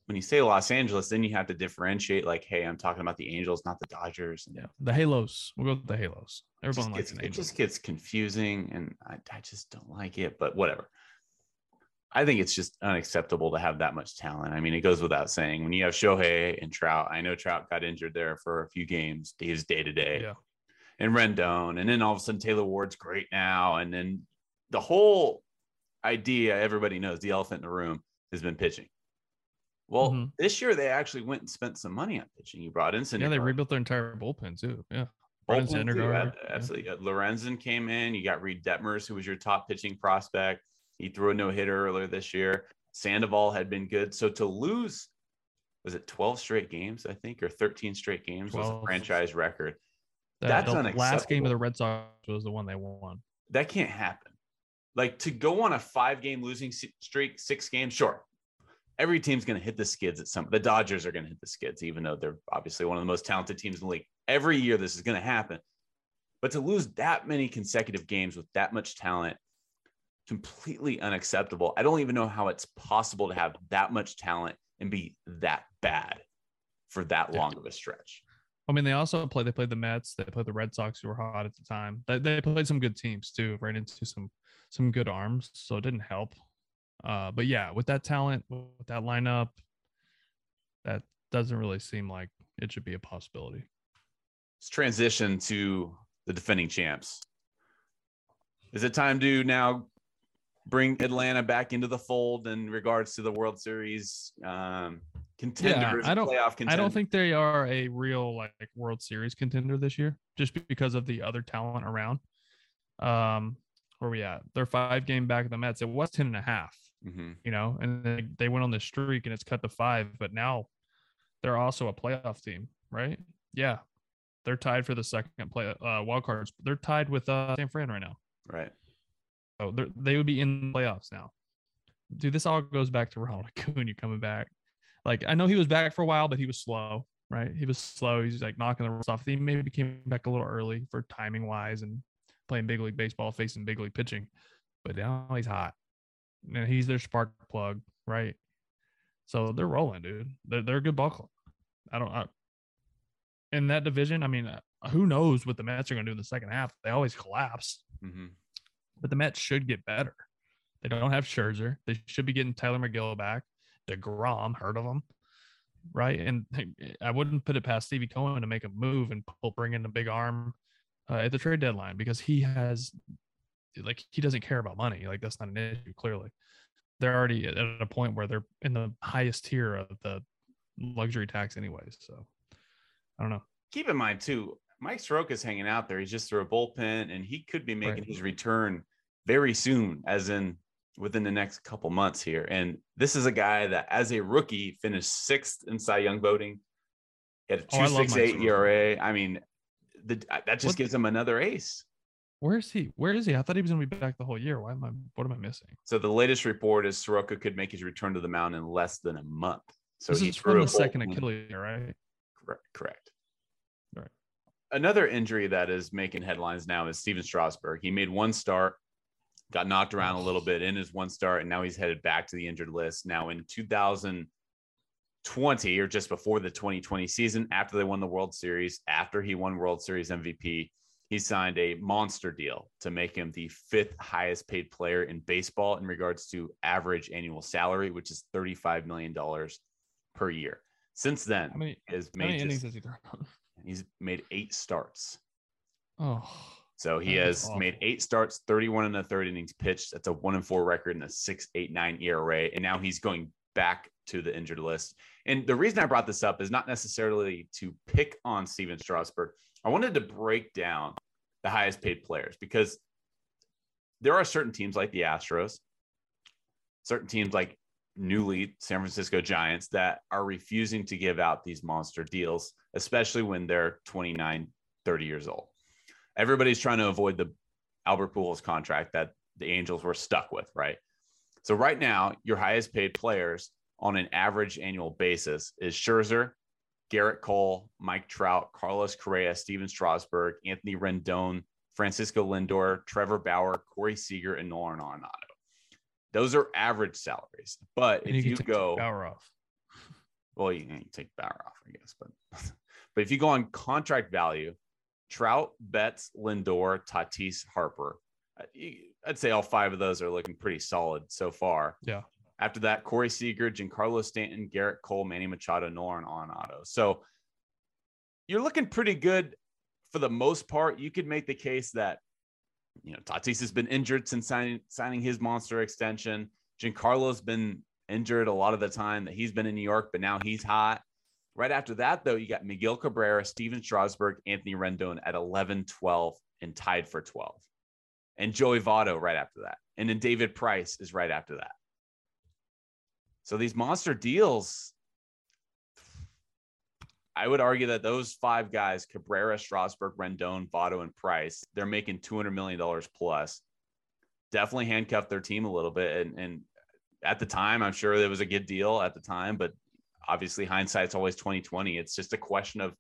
[0.07, 2.25] when you say Los Angeles, then you have to differentiate.
[2.25, 4.49] Like, hey, I'm talking about the Angels, not the Dodgers.
[4.51, 5.53] Yeah, the Halos.
[5.57, 6.43] We'll go with the Halos.
[6.63, 10.39] Everyone likes gets, It just gets confusing, and I, I just don't like it.
[10.39, 10.89] But whatever.
[12.13, 14.55] I think it's just unacceptable to have that much talent.
[14.55, 15.65] I mean, it goes without saying.
[15.65, 18.87] When you have Shohei and Trout, I know Trout got injured there for a few
[18.87, 19.35] games.
[19.39, 20.21] He's day to day.
[20.23, 20.35] Yeah.
[20.99, 24.23] And Rendon, and then all of a sudden Taylor Ward's great now, and then
[24.71, 25.43] the whole
[26.05, 28.87] idea everybody knows the elephant in the room has been pitching.
[29.89, 30.33] Well, Mhm.
[30.39, 32.61] this year they actually went and spent some money on pitching.
[32.63, 33.21] You brought in Syndergaard.
[33.21, 34.85] Yeah, they rebuilt their entire bullpen too.
[34.91, 35.07] Yeah.
[35.49, 36.01] Bullpen, too.
[36.01, 36.33] Yeah.
[36.49, 36.89] Absolutely.
[36.89, 38.15] Uh, Lorenzen came in.
[38.17, 40.63] You got Reid Detmers, who was your top pitching prospect.
[40.99, 42.69] He threw a no hitter earlier this year.
[42.91, 44.13] Sandoval had been good.
[44.13, 45.09] So to lose,
[45.85, 49.77] was it 12 straight games, I think, or 13 straight games was a franchise record?
[50.41, 53.23] The- That's the last game of the Red Sox was the one they won.
[53.51, 54.33] That can't happen.
[54.97, 58.25] Like to go on a five game losing streak, six games, sure.
[58.99, 60.49] Every team's going to hit the skids at some.
[60.51, 63.07] The Dodgers are going to hit the skids, even though they're obviously one of the
[63.07, 64.07] most talented teams in the league.
[64.27, 65.59] Every year, this is going to happen.
[66.41, 69.37] But to lose that many consecutive games with that much talent,
[70.29, 71.73] completely unacceptable.
[71.77, 75.65] I don't even know how it's possible to have that much talent and be that
[75.83, 76.21] bad
[76.89, 78.23] for that long of a stretch.
[78.69, 79.47] I mean, they also played.
[79.47, 80.15] They played the Mets.
[80.15, 82.03] They played the Red Sox, who were hot at the time.
[82.07, 83.57] They, they played some good teams too.
[83.61, 84.31] Ran into some
[84.71, 86.35] some good arms, so it didn't help.
[87.07, 89.51] Uh, but yeah, with that talent, with that lineup,
[90.85, 93.63] that doesn't really seem like it should be a possibility.
[94.59, 97.23] Let's transition to the defending champs.
[98.73, 99.87] Is it time to now
[100.67, 105.01] bring Atlanta back into the fold in regards to the World Series um,
[105.39, 106.07] contenders?
[106.09, 109.97] I don't- Playoff I don't think they are a real like World Series contender this
[109.97, 112.19] year, just because of the other talent around.
[112.99, 113.59] Um,
[114.01, 114.43] where we at?
[114.55, 115.83] They're five game back of the Mets.
[115.83, 116.77] It was 10 and a half.
[117.05, 117.37] Mhm.
[117.45, 120.33] you know, and they, they went on the streak and it's cut to five, but
[120.33, 120.67] now
[121.43, 123.19] they're also a playoff team, right?
[123.55, 123.79] Yeah.
[124.45, 126.53] They're tied for the second play uh wild cards.
[126.63, 128.17] They're tied with uh San Fran right now.
[128.47, 128.73] right.
[129.61, 131.33] So they would be in the playoffs now.
[132.17, 134.49] Dude, this all goes back to Ronald Acuna coming back.
[135.05, 137.53] Like I know he was back for a while, but he was slow, right?
[137.55, 138.23] He was slow.
[138.23, 139.25] He's like knocking the rust off.
[139.27, 142.03] He maybe came back a little early for timing wise and
[142.49, 144.27] playing big league baseball, facing big league pitching.
[144.85, 145.75] But now he's hot.
[146.55, 148.35] And he's their spark plug, right?
[149.27, 150.31] So they're rolling, dude.
[150.47, 151.29] They're, they're a good ball club.
[151.93, 152.09] I don't.
[152.11, 152.25] I,
[153.53, 156.15] in that division, I mean, uh, who knows what the Mets are going to do
[156.15, 156.73] in the second half?
[156.85, 158.31] They always collapse Mhm.
[159.01, 160.15] but the Mets should get better.
[160.83, 161.79] They don't have Scherzer.
[161.87, 163.43] They should be getting Tylor Megill back.
[163.89, 165.03] DeGrom, heard of him,
[165.93, 166.19] right?
[166.21, 166.45] And
[167.01, 169.85] I wouldn't put it past Stevie Cohen to make a move and pull, bring in
[169.85, 170.55] a big arm
[171.09, 172.91] uh, at the trade deadline because he has,
[173.83, 175.07] like, he doesn't care about money.
[175.07, 176.31] Like, that's not an issue, clearly.
[177.01, 180.21] They're already at a point where they're in the highest tier of the
[180.81, 181.97] luxury tax, anyways.
[182.01, 182.27] So
[183.19, 183.43] I don't know.
[183.73, 186.01] Keep in mind too, Mike Soroka's hanging out there.
[186.01, 188.07] He's just through a bullpen, and he could be making Right.
[188.09, 188.83] his return
[189.27, 190.57] very soon, as in
[190.99, 192.47] within the next couple months here.
[192.51, 196.61] And this is a guy that, as a rookie, finished sixth in Cy Young voting.
[197.49, 198.41] He had a Oh, two love six eight.
[198.41, 198.99] ERA.
[198.99, 199.41] I mean,
[200.05, 201.85] the, that just What- gives him another ace.
[202.47, 202.93] Where is he?
[202.95, 203.35] Where is he?
[203.35, 204.61] I thought he was going to be back the whole year.
[204.61, 204.91] Why am I?
[205.17, 205.67] What am I missing?
[205.83, 208.99] So the latest report is Soroka could make his return to the mound in less
[208.99, 209.65] than a month.
[210.01, 211.03] So this he is from a the second.
[211.03, 211.93] Achilles, right?
[212.45, 212.63] Correct.
[212.73, 213.11] Correct.
[213.97, 214.07] Right.
[214.71, 217.81] Another injury that is making headlines now is Stephen Strasburg.
[217.83, 218.77] He made one start,
[219.53, 222.29] got knocked around a little bit in his one start, and now he's headed back
[222.29, 223.07] to the injured list.
[223.07, 228.83] Now in 2020 or just before the 2020 season, after they won the World Series,
[228.87, 230.71] after he won World Series MVP,
[231.09, 235.77] he signed a monster deal to make him the fifth highest paid player in baseball
[235.77, 239.15] in regards to average annual salary, which is $35 million
[240.15, 240.61] per year.
[240.95, 242.81] Since then, How many, has made innings just, has he
[243.65, 245.19] he's made eight starts.
[245.99, 246.29] Oh,
[246.77, 249.93] So he has made eight starts, 31 and a third innings pitched.
[249.93, 252.45] That's a one and four record and a six, eight, nine ERA.
[252.53, 254.95] And now he's going back to the injured list.
[255.27, 259.31] And the reason I brought this up is not necessarily to pick on Stephen Strasburg.
[259.65, 260.95] I wanted to break down
[261.43, 262.79] the highest paid players because
[264.01, 265.59] there are certain teams like the Astros,
[266.83, 267.59] certain teams like
[267.97, 273.47] newly San Francisco Giants that are refusing to give out these monster deals, especially when
[273.47, 274.49] they're 29,
[274.85, 275.47] 30 years old.
[276.17, 277.33] Everybody's trying to avoid the
[277.87, 280.77] Albert Pujols contract that the Angels were stuck with, right?
[281.43, 286.33] So right now, your highest paid players on an average annual basis is Scherzer,
[286.93, 291.43] Gerrit Cole, Mike Trout, Carlos Correa, Stephen Strasburg, Anthony Rendon,
[291.75, 295.11] Francisco Lindor, Trevor Bauer, Corey Seager, and Nolan Arenado.
[296.13, 297.59] Those are average salaries.
[297.75, 299.31] But and if you take go, Bauer off.
[300.37, 302.11] well, you, you take Bauer off, I guess, but
[302.95, 304.55] but if you go on contract value,
[305.11, 307.99] Trout, Betts, Lindor, Tatis, Harper,
[309.07, 311.77] I'd say all five of those are looking pretty solid so far.
[311.83, 312.03] Yeah.
[312.39, 316.65] After that, Corey Seager, Giancarlo Stanton, Gerrit Cole, Manny Machado, Nolan Arenado.
[316.65, 317.03] So
[318.29, 319.37] you're looking pretty good
[319.93, 320.79] for the most part.
[320.79, 321.99] You could make the case that
[322.83, 326.31] you know Tatis has been injured since signing signing his monster extension.
[326.63, 330.01] Giancarlo's been injured a lot of the time that he's been in New York, but
[330.01, 330.83] now he's hot.
[331.35, 336.17] Right after that, though, you got Miguel Cabrera, Stephen Strasburg, Anthony Rendon at 11, 12,
[336.41, 337.35] and tied for 12.
[338.17, 339.59] And Joey Votto right after that.
[339.77, 341.51] And then David Price is right after that.
[343.27, 344.73] So these monster deals,
[347.17, 351.99] I would argue that those five guys, Cabrera, Strasburg, Rendon, Votto, and Price, they're making
[351.99, 353.41] $200 million plus.
[354.31, 356.07] Definitely handcuffed their team a little bit.
[356.07, 356.41] And, and
[357.03, 359.55] at the time, I'm sure it was a good deal at the time, but
[360.07, 361.79] obviously hindsight's always 2020.
[361.79, 362.77] It's just a question of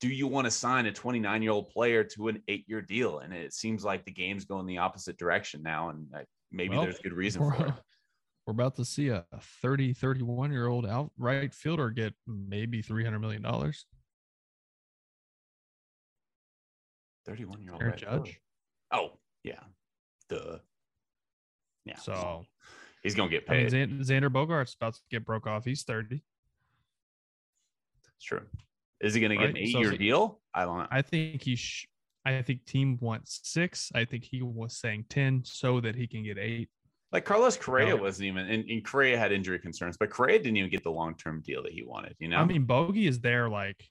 [0.00, 3.18] do you want to sign a 29 year old player to an eight year deal?
[3.18, 5.90] And it seems like the game's going the opposite direction now.
[5.90, 7.74] And uh, maybe Well, there's good reason we're, for it.
[8.46, 9.24] We're about to see a
[9.60, 13.42] 30, 31 year old outright fielder get maybe $300 million.
[17.24, 17.82] 31 year old.
[17.82, 18.40] Aaron Judge.
[18.92, 19.12] Oh,
[19.44, 19.60] yeah.
[20.28, 20.58] Duh.
[21.84, 21.96] Yeah.
[21.96, 22.44] So,
[23.02, 24.00] he's going to get I mean, paid.
[24.00, 25.64] Xander Bogaerts about to get broke off.
[25.64, 26.16] He's 30.
[28.16, 28.42] It's true.
[29.00, 30.40] Is he going to get an eight year he- deal?
[30.54, 30.86] I don't know.
[30.90, 31.88] I think he sh-
[32.24, 33.90] I think team wants six.
[33.94, 36.68] I think he was saying 10 so that he can get eight.
[37.12, 40.70] Like Carlos Correa wasn't even, and, and Correa had injury concerns, but Correa didn't even
[40.70, 42.16] get the long term deal that he wanted.
[42.18, 43.86] You know, I mean, Bogey is there like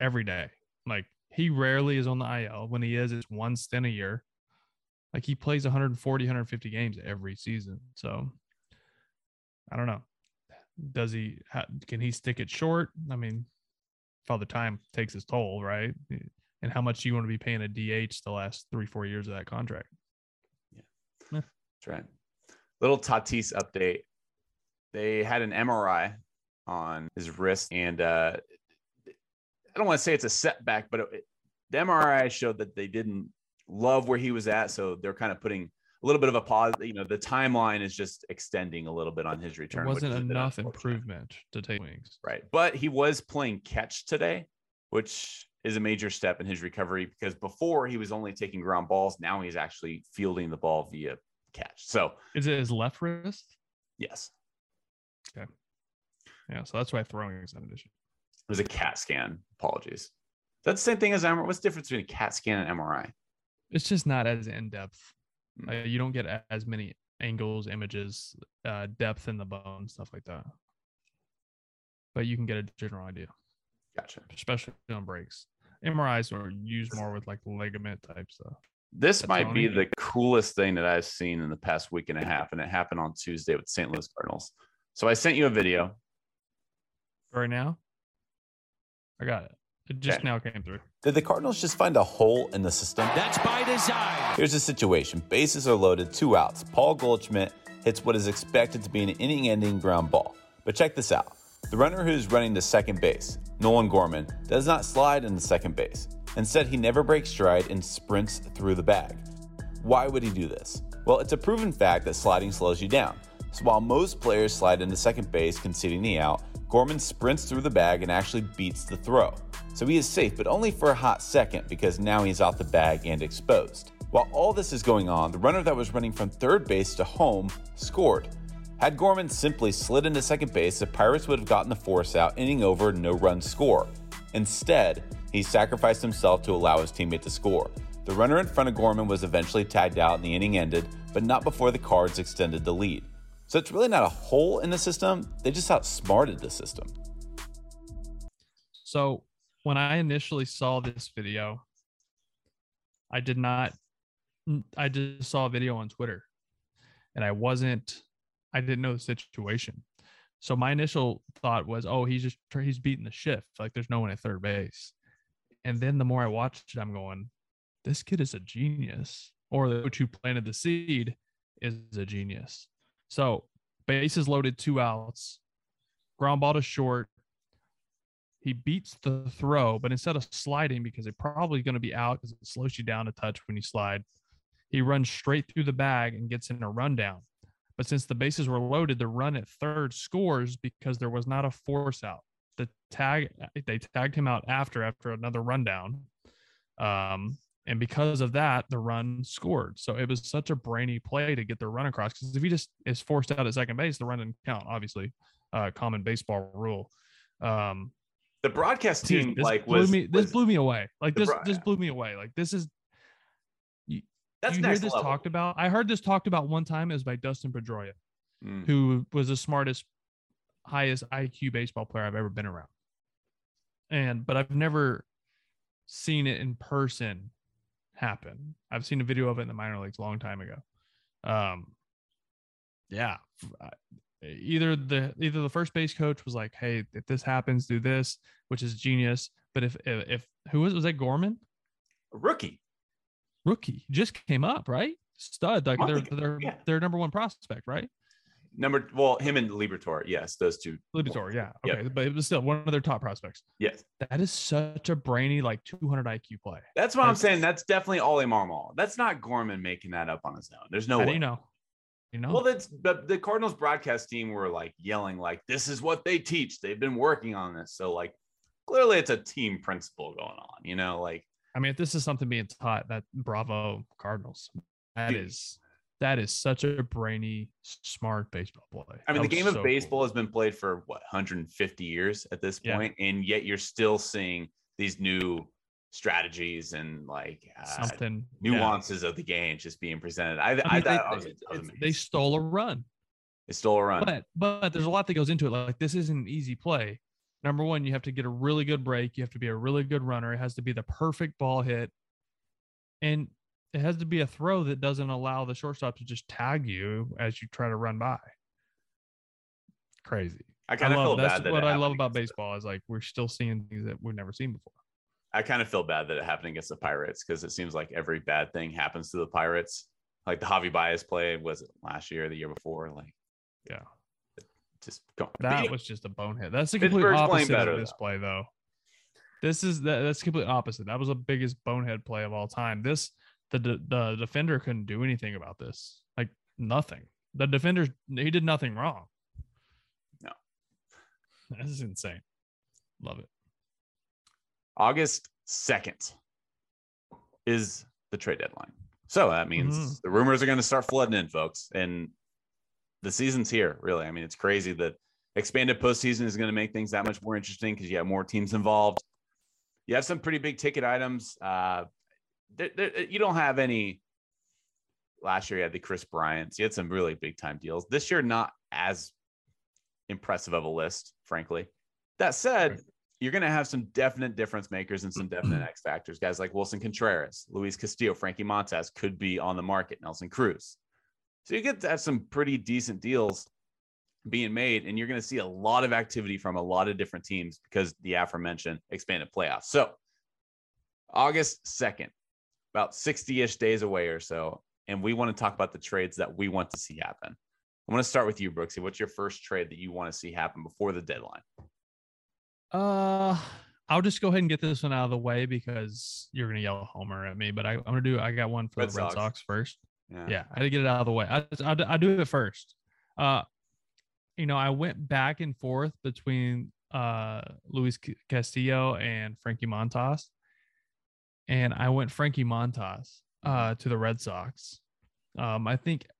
[0.00, 0.50] every day.
[0.86, 2.68] Like he rarely is on the IL.
[2.68, 4.22] When he is, it's one stint a year.
[5.12, 7.80] Like he plays 140, 150 games every season.
[7.94, 8.30] So
[9.72, 10.02] I don't know.
[10.92, 11.38] Does he?
[11.50, 12.90] ha- Can he stick it short?
[13.10, 13.46] I mean,
[14.26, 15.92] Father Time takes his toll, right?
[16.62, 19.04] And how much do you want to be paying a DH the last three, four
[19.04, 19.88] years of that contract?
[20.72, 21.40] Yeah.
[21.40, 22.04] That's right.
[22.80, 24.00] Little Tatis update.
[24.92, 26.14] They had an MRI
[26.66, 28.36] on his wrist, and uh,
[29.06, 31.26] I don't want to say it's a setback, but it,
[31.70, 33.30] the MRI showed that they didn't
[33.68, 35.70] love where he was at, so they're kind of putting
[36.02, 36.74] a little bit of a pause.
[36.80, 39.86] You know, the timeline is just extending a little bit on his return.
[39.86, 42.18] which wasn't is a bit enough improvement to take wings.
[42.24, 42.42] Right.
[42.52, 44.46] But he was playing catch today,
[44.90, 48.86] which is a major step in his recovery because before he was only taking ground
[48.88, 49.18] balls.
[49.18, 51.16] Now he's actually fielding the ball via
[51.56, 51.86] catch.
[51.86, 53.56] So, Is it his left wrist?
[53.98, 54.30] yes,
[55.36, 55.50] Okay.
[56.48, 57.88] Yeah, so that's why throwing is not an issue.
[57.88, 59.38] it was a CAT scan.
[59.58, 60.10] Apologies.
[60.64, 61.44] That's the same thing as MRI.
[61.46, 63.10] What's the difference between a CAT scan and MRI?
[63.70, 65.14] It's just not as in depth.
[65.60, 65.68] Hmm.
[65.70, 70.24] Uh, you don't get as many angles, images, uh, depth in the bone, stuff like
[70.24, 70.44] that.
[72.14, 73.26] But you can get a general idea,
[73.96, 74.20] Gotcha.
[74.34, 75.46] especially on breaks.
[75.84, 78.56] MRIs are used more with like ligament type stuff.
[78.92, 82.18] This That's might be the coolest thing that I've seen in the past week and
[82.18, 83.90] a half, and it happened on Tuesday with St.
[83.90, 84.52] Louis Cardinals.
[84.94, 85.94] So I sent you a video.
[87.32, 87.76] Right now,
[89.20, 89.52] I got it.
[89.88, 90.28] It just Okay.
[90.28, 90.80] now came through.
[91.02, 93.06] Did the Cardinals just find a hole in the system?
[93.14, 94.34] That's by design.
[94.36, 96.64] Here's the situation bases are loaded, two outs.
[96.72, 97.52] Paul Goldschmidt
[97.84, 100.34] hits what is expected to be an inning ending ground ball.
[100.64, 101.36] But check this out
[101.70, 106.08] the runner who's running to second base, Nolan Gorman, does not slide into second base.
[106.36, 109.16] Instead, he never breaks stride and sprints through the bag.
[109.82, 110.82] Why would he do this?
[111.06, 113.16] Well, it's a proven fact that sliding slows you down.
[113.52, 117.70] So while most players slide into second base, conceding the out, Gorman sprints through the
[117.70, 119.34] bag and actually beats the throw.
[119.74, 122.64] So he is safe, but only for a hot second because now he's out the
[122.64, 123.92] bag and exposed.
[124.10, 127.04] While all this is going on, the runner that was running from third base to
[127.04, 128.28] home scored.
[128.78, 132.36] Had Gorman simply slid into second base, the Pirates would have gotten the force out,
[132.36, 133.88] inning over, no run score.
[134.34, 135.02] Instead,
[135.36, 137.70] he sacrificed himself to allow his teammate to score.
[138.06, 141.22] The runner in front of Gorman was eventually tagged out and the inning ended, but
[141.22, 143.04] not before the Cards extended the lead.
[143.46, 146.88] So it's really not a hole in the system, they just outsmarted the system.
[148.72, 149.24] So
[149.62, 151.62] when I initially saw this video,
[153.12, 153.74] I did not,
[154.76, 156.24] I just saw a video on Twitter
[157.14, 158.02] and I wasn't,
[158.54, 159.82] I didn't know the situation.
[160.40, 163.46] So my initial thought was, oh, he's just, he's beating the shift.
[163.58, 164.92] Like there's no one at third base.
[165.66, 167.28] And then the more I watched it, I'm going,
[167.84, 169.32] this kid is a genius.
[169.50, 171.16] Or the coach who planted the seed
[171.60, 172.68] is a genius.
[173.08, 173.44] So
[173.88, 175.40] bases loaded, two outs,
[176.20, 177.08] ground ball to short.
[178.38, 182.20] He beats the throw, but instead of sliding, because it's probably going to be out
[182.20, 184.04] because it slows you down a touch when you slide,
[184.68, 187.22] he runs straight through the bag and gets in a rundown.
[187.76, 191.44] But since the bases were loaded, the run at third scores because there was not
[191.44, 192.22] a force out.
[192.56, 193.28] The tag
[193.66, 196.02] they tagged him out after after another rundown.
[196.78, 199.78] Um, and because of that, the run scored.
[199.78, 202.12] So it was such a brainy play to get the run across.
[202.12, 205.12] Because if he just is forced out at second base, the run didn't count, obviously.
[205.52, 206.90] Uh, common baseball rule.
[207.40, 207.90] Um,
[208.42, 210.88] the broadcast team this like blew was, me this was- blew me away.
[211.00, 212.14] Like this bro- this blew me away.
[212.16, 212.68] Like this is
[213.88, 214.02] you,
[214.42, 215.02] that's you hear this level.
[215.02, 215.56] talked about.
[215.58, 216.90] I heard this talked about one time.
[216.90, 217.92] It was by Dustin Pedroia,
[218.44, 218.66] Mm.
[218.66, 219.84] who was the smartest,
[220.66, 222.68] highest IQ baseball player I've ever been around.
[223.90, 225.04] And but I've never
[225.86, 227.30] seen it in person
[227.94, 228.54] happen.
[228.70, 230.56] I've seen a video of it in the minor leagues a long time ago.
[231.24, 231.72] Um,
[232.88, 233.16] yeah,
[234.22, 238.18] either the either the first base coach was like, "Hey, if this happens, do this,"
[238.48, 239.30] which is genius.
[239.54, 241.38] But if if, if who was was that Gorman?
[242.14, 242.60] A rookie.
[243.44, 244.94] rookie just came up, right?
[245.16, 246.54] Stud, like they're they're yeah.
[246.66, 247.88] their number one prospect, right?
[248.56, 250.02] Number well, him and Liberatore.
[250.06, 250.78] Yes, those two.
[250.94, 251.78] Liberatore, yeah, Yep.
[251.78, 253.42] okay, but it was still one of their top prospects.
[253.58, 253.84] Yes.
[254.08, 256.60] That is such a brainy, like 200 IQ play.
[256.74, 257.40] That's what I'm saying.
[257.40, 258.70] That's definitely Oli Marmol.
[258.76, 260.66] That's not Gorman making that up on his own.
[260.70, 261.06] There's no How way.
[261.06, 261.38] do you know?
[262.12, 265.82] You know, Well, that's but the Cardinals broadcast team were like yelling, like, this is
[265.82, 266.60] what they teach.
[266.60, 267.74] They've been working on this.
[267.74, 268.14] So, like,
[268.66, 272.04] clearly it's a team principle going on, you know, like I mean, if this is
[272.04, 274.50] something being taught, that bravo Cardinals.
[274.94, 275.26] That Dude.
[275.26, 275.58] is
[276.00, 278.98] that is such a brainy, smart baseball play.
[279.08, 279.64] I mean, That the game of so cool.
[279.64, 282.76] baseball has been played for what 150 years at this Yeah.
[282.76, 285.46] point, and yet you're still seeing these new
[285.90, 288.50] strategies and like uh, something yeah.
[288.52, 290.38] nuances of the game just being presented.
[290.38, 292.84] I, I, I mean, thought they- was, was they stole a run.
[293.48, 294.04] They stole a run.
[294.04, 295.50] But but there's a lot that goes into it.
[295.50, 297.00] Like this isn't an easy play.
[297.44, 299.16] Number one, you have to get a really good break.
[299.16, 300.34] You have to be a really good runner.
[300.34, 301.90] It has to be the perfect ball hit,
[303.00, 303.28] and
[303.76, 307.14] it has to be a throw that doesn't allow the shortstop to just tag you
[307.20, 308.16] as you try to run by.
[310.02, 310.46] Crazy.
[310.66, 313.02] I kind of feel that's bad that what I love about baseball is like we're
[313.02, 314.72] still seeing things that we've never seen before.
[315.34, 317.92] I kind of feel bad that it happened against the Pirates because it seems like
[317.94, 319.88] every bad thing happens to the Pirates.
[320.26, 322.90] Like the Javi Baez play was it last year, or the year before.
[322.90, 323.12] Like,
[323.68, 323.82] Yeah.
[324.82, 325.30] just go.
[325.40, 326.50] That was just a bonehead.
[326.50, 328.44] That's the complete Pittsburgh's opposite better, of this play, though.
[329.42, 330.86] This is that, that's complete opposite.
[330.86, 332.82] That was the biggest bonehead play of all time.
[332.82, 333.10] This
[333.50, 336.00] the de- the defender couldn't do anything about this.
[336.16, 336.28] Like
[336.58, 337.02] nothing.
[337.34, 339.04] The defender he did nothing wrong.
[340.22, 340.30] No.
[341.58, 342.20] This is insane.
[343.02, 343.28] Love it.
[344.76, 346.12] August 2nd
[347.46, 348.72] is the trade deadline.
[349.08, 350.00] So that means Mhm.
[350.02, 351.70] the rumors are going to start flooding in, folks.
[351.74, 352.10] And
[353.02, 354.04] the season's here, really.
[354.04, 354.96] I mean, it's crazy that
[355.36, 358.24] expanded postseason is going to make things that much more interesting because you have more
[358.24, 358.98] teams involved.
[359.86, 361.38] You have some pretty big ticket items.
[361.40, 361.84] Uh,
[362.54, 364.00] there, there- uh, you don't have any.
[365.22, 366.58] Last year, you had the Kris Bryants.
[366.58, 367.86] You had some really big time deals.
[367.90, 369.12] This year, not as
[370.08, 371.66] impressive of a list, frankly.
[372.18, 372.80] That said, Right.
[373.20, 376.18] you're going to have some definite difference makers and some definite X factors.
[376.18, 380.76] Guys like Willson Contreras, Luis Castillo, Frankie Montas could be on the market, Nelson Cruz.
[381.44, 383.48] So you get to have some pretty decent deals
[384.28, 386.98] being made, and you're going to see a lot of activity from a lot of
[386.98, 389.64] different teams because the aforementioned expanded playoffs.
[389.64, 389.90] So
[391.12, 392.08] August 2nd,
[392.76, 394.60] about 60 ish days away or so.
[394.86, 397.34] And we want to talk about the trades that we want to see happen.
[397.88, 398.80] I want to start with you, Brooksy.
[398.80, 401.40] What's your first trade that you want to see happen before the deadline?
[402.72, 403.38] Uh
[403.88, 406.60] I'll just go ahead and get this one out of the way because you're gonna
[406.60, 407.50] yell Homer at me.
[407.50, 408.18] But I, I'm gonna do.
[408.18, 409.14] I got one for Red the Red Sox.
[409.14, 409.78] Sox first.
[410.28, 412.28] yeah i had to get it out of the way i i, I do it
[412.28, 412.76] first
[413.18, 413.42] uh
[414.36, 420.26] you know i went back and forth between uh luis castillo and frankie montas
[421.48, 424.80] and i went frankie montas uh to the red sox
[425.38, 426.06] um i think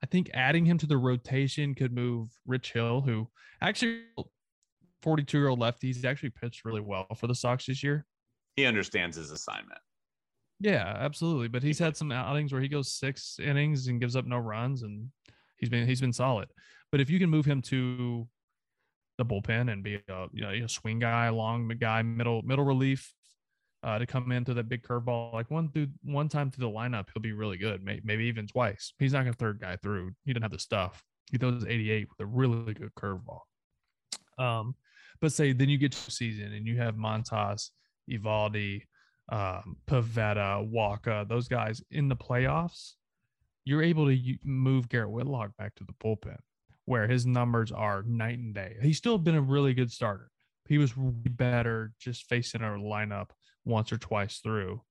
[0.00, 3.28] I think adding him to the rotation could move Rich Hill, who
[3.60, 4.02] actually
[5.02, 5.88] 42 year old lefty.
[5.88, 8.06] He's actually pitched really well for the Sox this year.
[8.56, 9.80] He understands his assignment.
[10.60, 11.48] Yeah, absolutely.
[11.48, 14.82] But he's had some outings where he goes six innings and gives up no runs,
[14.82, 15.08] and
[15.56, 16.48] he's been he's been solid.
[16.90, 18.26] But if you can move him to
[19.18, 23.12] the bullpen and be a you know a swing guy, long guy, middle middle relief,
[23.82, 27.06] uh, to come into that big curveball, like one through one time through the lineup,
[27.12, 27.82] he'll be really good.
[27.82, 28.92] Maybe, maybe even twice.
[28.98, 30.12] He's not gonna third guy through.
[30.24, 31.04] He didn't have the stuff.
[31.30, 33.40] He throws 88 with a really good curveball.
[34.38, 34.74] Um,
[35.20, 37.70] but say then you get to season and you have Montas,
[38.10, 38.82] Eovaldi,
[39.30, 42.94] um, Pivetta, Wacha, those guys in the playoffs,
[43.64, 46.38] you're able to move Garrett Whitlock back to the bullpen
[46.88, 48.74] where his numbers are night and day.
[48.80, 50.30] He's still been a really good starter.
[50.68, 53.28] He was better just facing our lineup
[53.64, 54.82] once or twice through.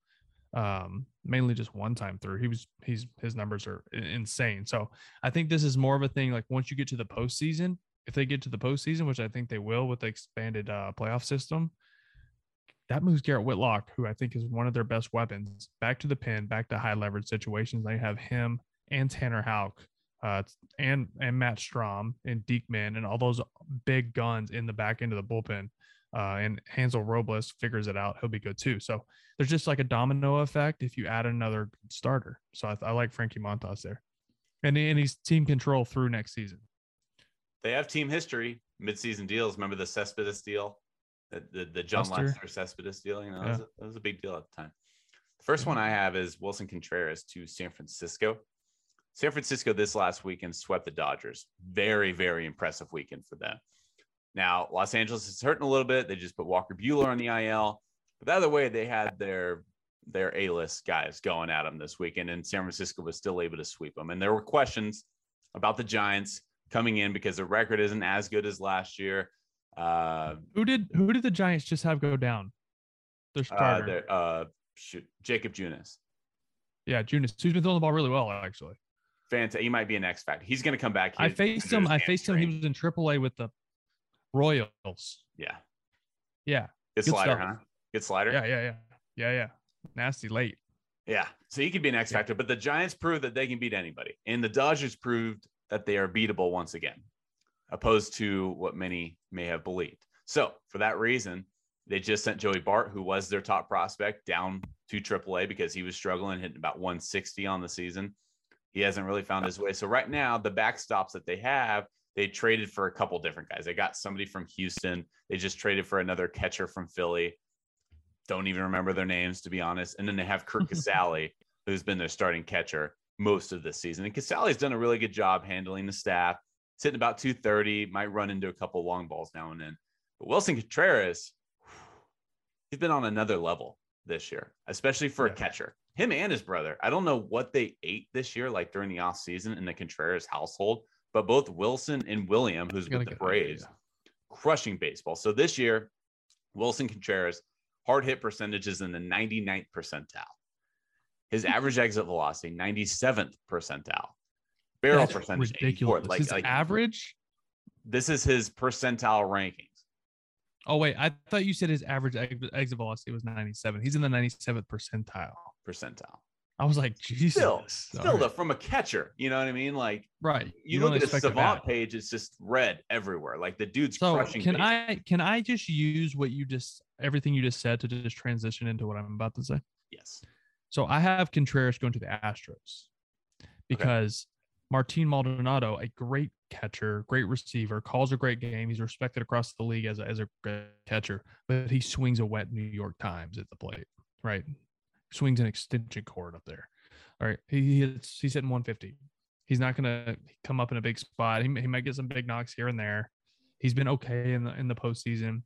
[0.54, 2.38] Um, mainly just one time through.
[2.38, 4.64] He was he's his numbers are insane.
[4.66, 4.90] So
[5.22, 7.76] I think this is more of a thing like once you get to the postseason,
[8.06, 10.92] if they get to the postseason, which I think they will with the expanded uh,
[10.98, 11.70] playoff system,
[12.88, 16.06] that moves Garrett Whitlock, who I think is one of their best weapons, back to
[16.06, 17.84] the pin, back to high leverage situations.
[17.84, 19.86] They have him and Tanner Houck,
[20.22, 20.42] uh,
[20.78, 23.40] and and Matt Strahm and Diekman and all those
[23.84, 25.68] big guns in the back end of the bullpen.
[26.16, 28.80] Uh, and Hansel Robles figures it out, he'll be good too.
[28.80, 29.04] So
[29.36, 32.40] there's just like a domino effect if you add another starter.
[32.54, 34.02] So I, I like Frankie Montas there,
[34.62, 36.60] and and he's team control through next season.
[37.62, 39.56] They have team history, midseason deals.
[39.56, 40.78] Remember the Cespedes deal?
[41.30, 42.26] the the, the Jon Lester.
[42.26, 43.22] Lester Cespedes deal.
[43.22, 43.42] You know, Yeah.
[43.44, 44.72] that, was a, that was a big deal at the time.
[45.38, 48.38] The first one I have is Willson Contreras to San Francisco.
[49.14, 51.46] San Francisco this last weekend swept the Dodgers.
[51.72, 53.56] Very, very impressive weekend for them.
[54.38, 56.06] Now, Los Angeles is hurting a little bit.
[56.06, 57.82] They just put Walker Buehler on the IL.
[58.20, 59.64] But the other way, they had their
[60.10, 63.64] their A-list guys going at them this weekend, and San Francisco was still able to
[63.64, 64.10] sweep them.
[64.10, 65.04] And there were questions
[65.56, 69.28] about the Giants coming in because their record isn't as good as last year.
[69.76, 72.52] Uh, Who did who did the Giants just have go down?
[73.34, 73.86] Their uh, starter.
[73.86, 74.44] their, uh,
[74.76, 75.96] shoot, Jakob Junis.
[76.86, 78.78] yeah, Junis, who's been throwing the ball really well actually.
[79.30, 79.62] Fantastic.
[79.62, 80.46] He might be an X factor.
[80.46, 81.14] He's going to come back.
[81.18, 81.88] I faced him.
[81.88, 82.38] I faced him.
[82.38, 83.50] He was in AAA with the
[84.32, 85.24] Royals.
[85.36, 85.56] Yeah.
[86.46, 87.48] Yeah, Good Good slider, stuff.
[87.48, 87.54] huh?
[87.92, 88.32] Good slider.
[88.32, 88.74] yeah, yeah, yeah,
[89.16, 89.46] yeah, yeah.
[89.94, 90.56] Nasty late.
[91.06, 91.26] Yeah.
[91.50, 92.18] So he could be an X Yeah.
[92.18, 94.14] factor, but the Giants proved that they can beat anybody.
[94.26, 97.02] And the Dodgers proved that they are beatable once again,
[97.70, 100.04] opposed to what many may have believed.
[100.24, 101.44] So for that reason,
[101.86, 105.82] they just sent Joey Bart, who was their top prospect, down to AAA because he
[105.82, 108.14] was struggling, hitting about 160 on the season.
[108.72, 109.72] He hasn't really found his way.
[109.72, 111.86] So right now, the backstops that they have,
[112.18, 113.64] they traded for a couple different guys.
[113.64, 115.04] They got somebody from Houston.
[115.30, 117.38] They just traded for another catcher from Philly.
[118.26, 119.94] Don't even remember their names, to be honest.
[120.00, 121.30] And then they have Curt Casali,
[121.64, 124.04] who's been their starting catcher most of this season.
[124.04, 126.38] And Casali's done a really good job handling the staff.
[126.76, 129.78] Sitting about 230, might run into a couple long balls now and then.
[130.18, 131.30] But Willson Contreras,
[132.72, 135.34] he's been on another level this year, especially for Yeah.
[135.34, 135.76] a catcher.
[135.94, 136.78] Him and his brother.
[136.82, 139.72] I don't know what they ate this year, like during the off season in the
[139.72, 143.66] Contreras household, but both Willson and William, who's with the Braves,
[144.30, 145.16] crushing baseball.
[145.16, 145.90] So this year,
[146.56, 147.42] Willson Contreras,
[147.86, 150.24] hard hit percentages in the 99th percentile.
[151.30, 154.08] His average exit velocity, 97th percentile.
[154.80, 156.06] Barrel That's percentage, ridiculous.
[156.06, 157.16] Like, His like average.
[157.84, 159.64] this is his percentile rankings.
[160.66, 163.80] Oh wait, I thought you said his average exit velocity was 97.
[163.82, 165.32] He's in the 97th percentile.
[165.66, 166.18] Percentile.
[166.60, 167.34] I was like, Jesus.
[167.34, 168.20] Still, still right.
[168.20, 169.74] though, from a catcher, you know what I mean?
[169.74, 170.52] Like right.
[170.64, 173.38] you, don't look at a savant page, it's just red everywhere.
[173.38, 174.42] Like the dude's So crushing.
[174.42, 174.60] can.
[174.60, 178.66] I can I just use what you just everything you just said to just transition
[178.66, 179.60] into what I'm about to say?
[179.92, 180.22] Yes.
[180.70, 182.86] So I have Contreras going to the Astros
[183.68, 184.26] because
[184.70, 188.68] Martin Maldonado, a great catcher, great receiver, calls a great game.
[188.68, 190.28] He's respected across the league as a, as a
[190.86, 193.86] catcher, but he swings a wet New York Times at the plate,
[194.22, 194.44] right?
[195.12, 196.68] Swings an extension cord up there.
[197.20, 197.38] All right.
[197.48, 198.96] He, hits, he's hitting 150.
[199.46, 201.42] He's not going to come up in a big spot.
[201.42, 203.10] He, he might get some big knocks here and there.
[203.58, 205.42] He's been okay in the in the postseason,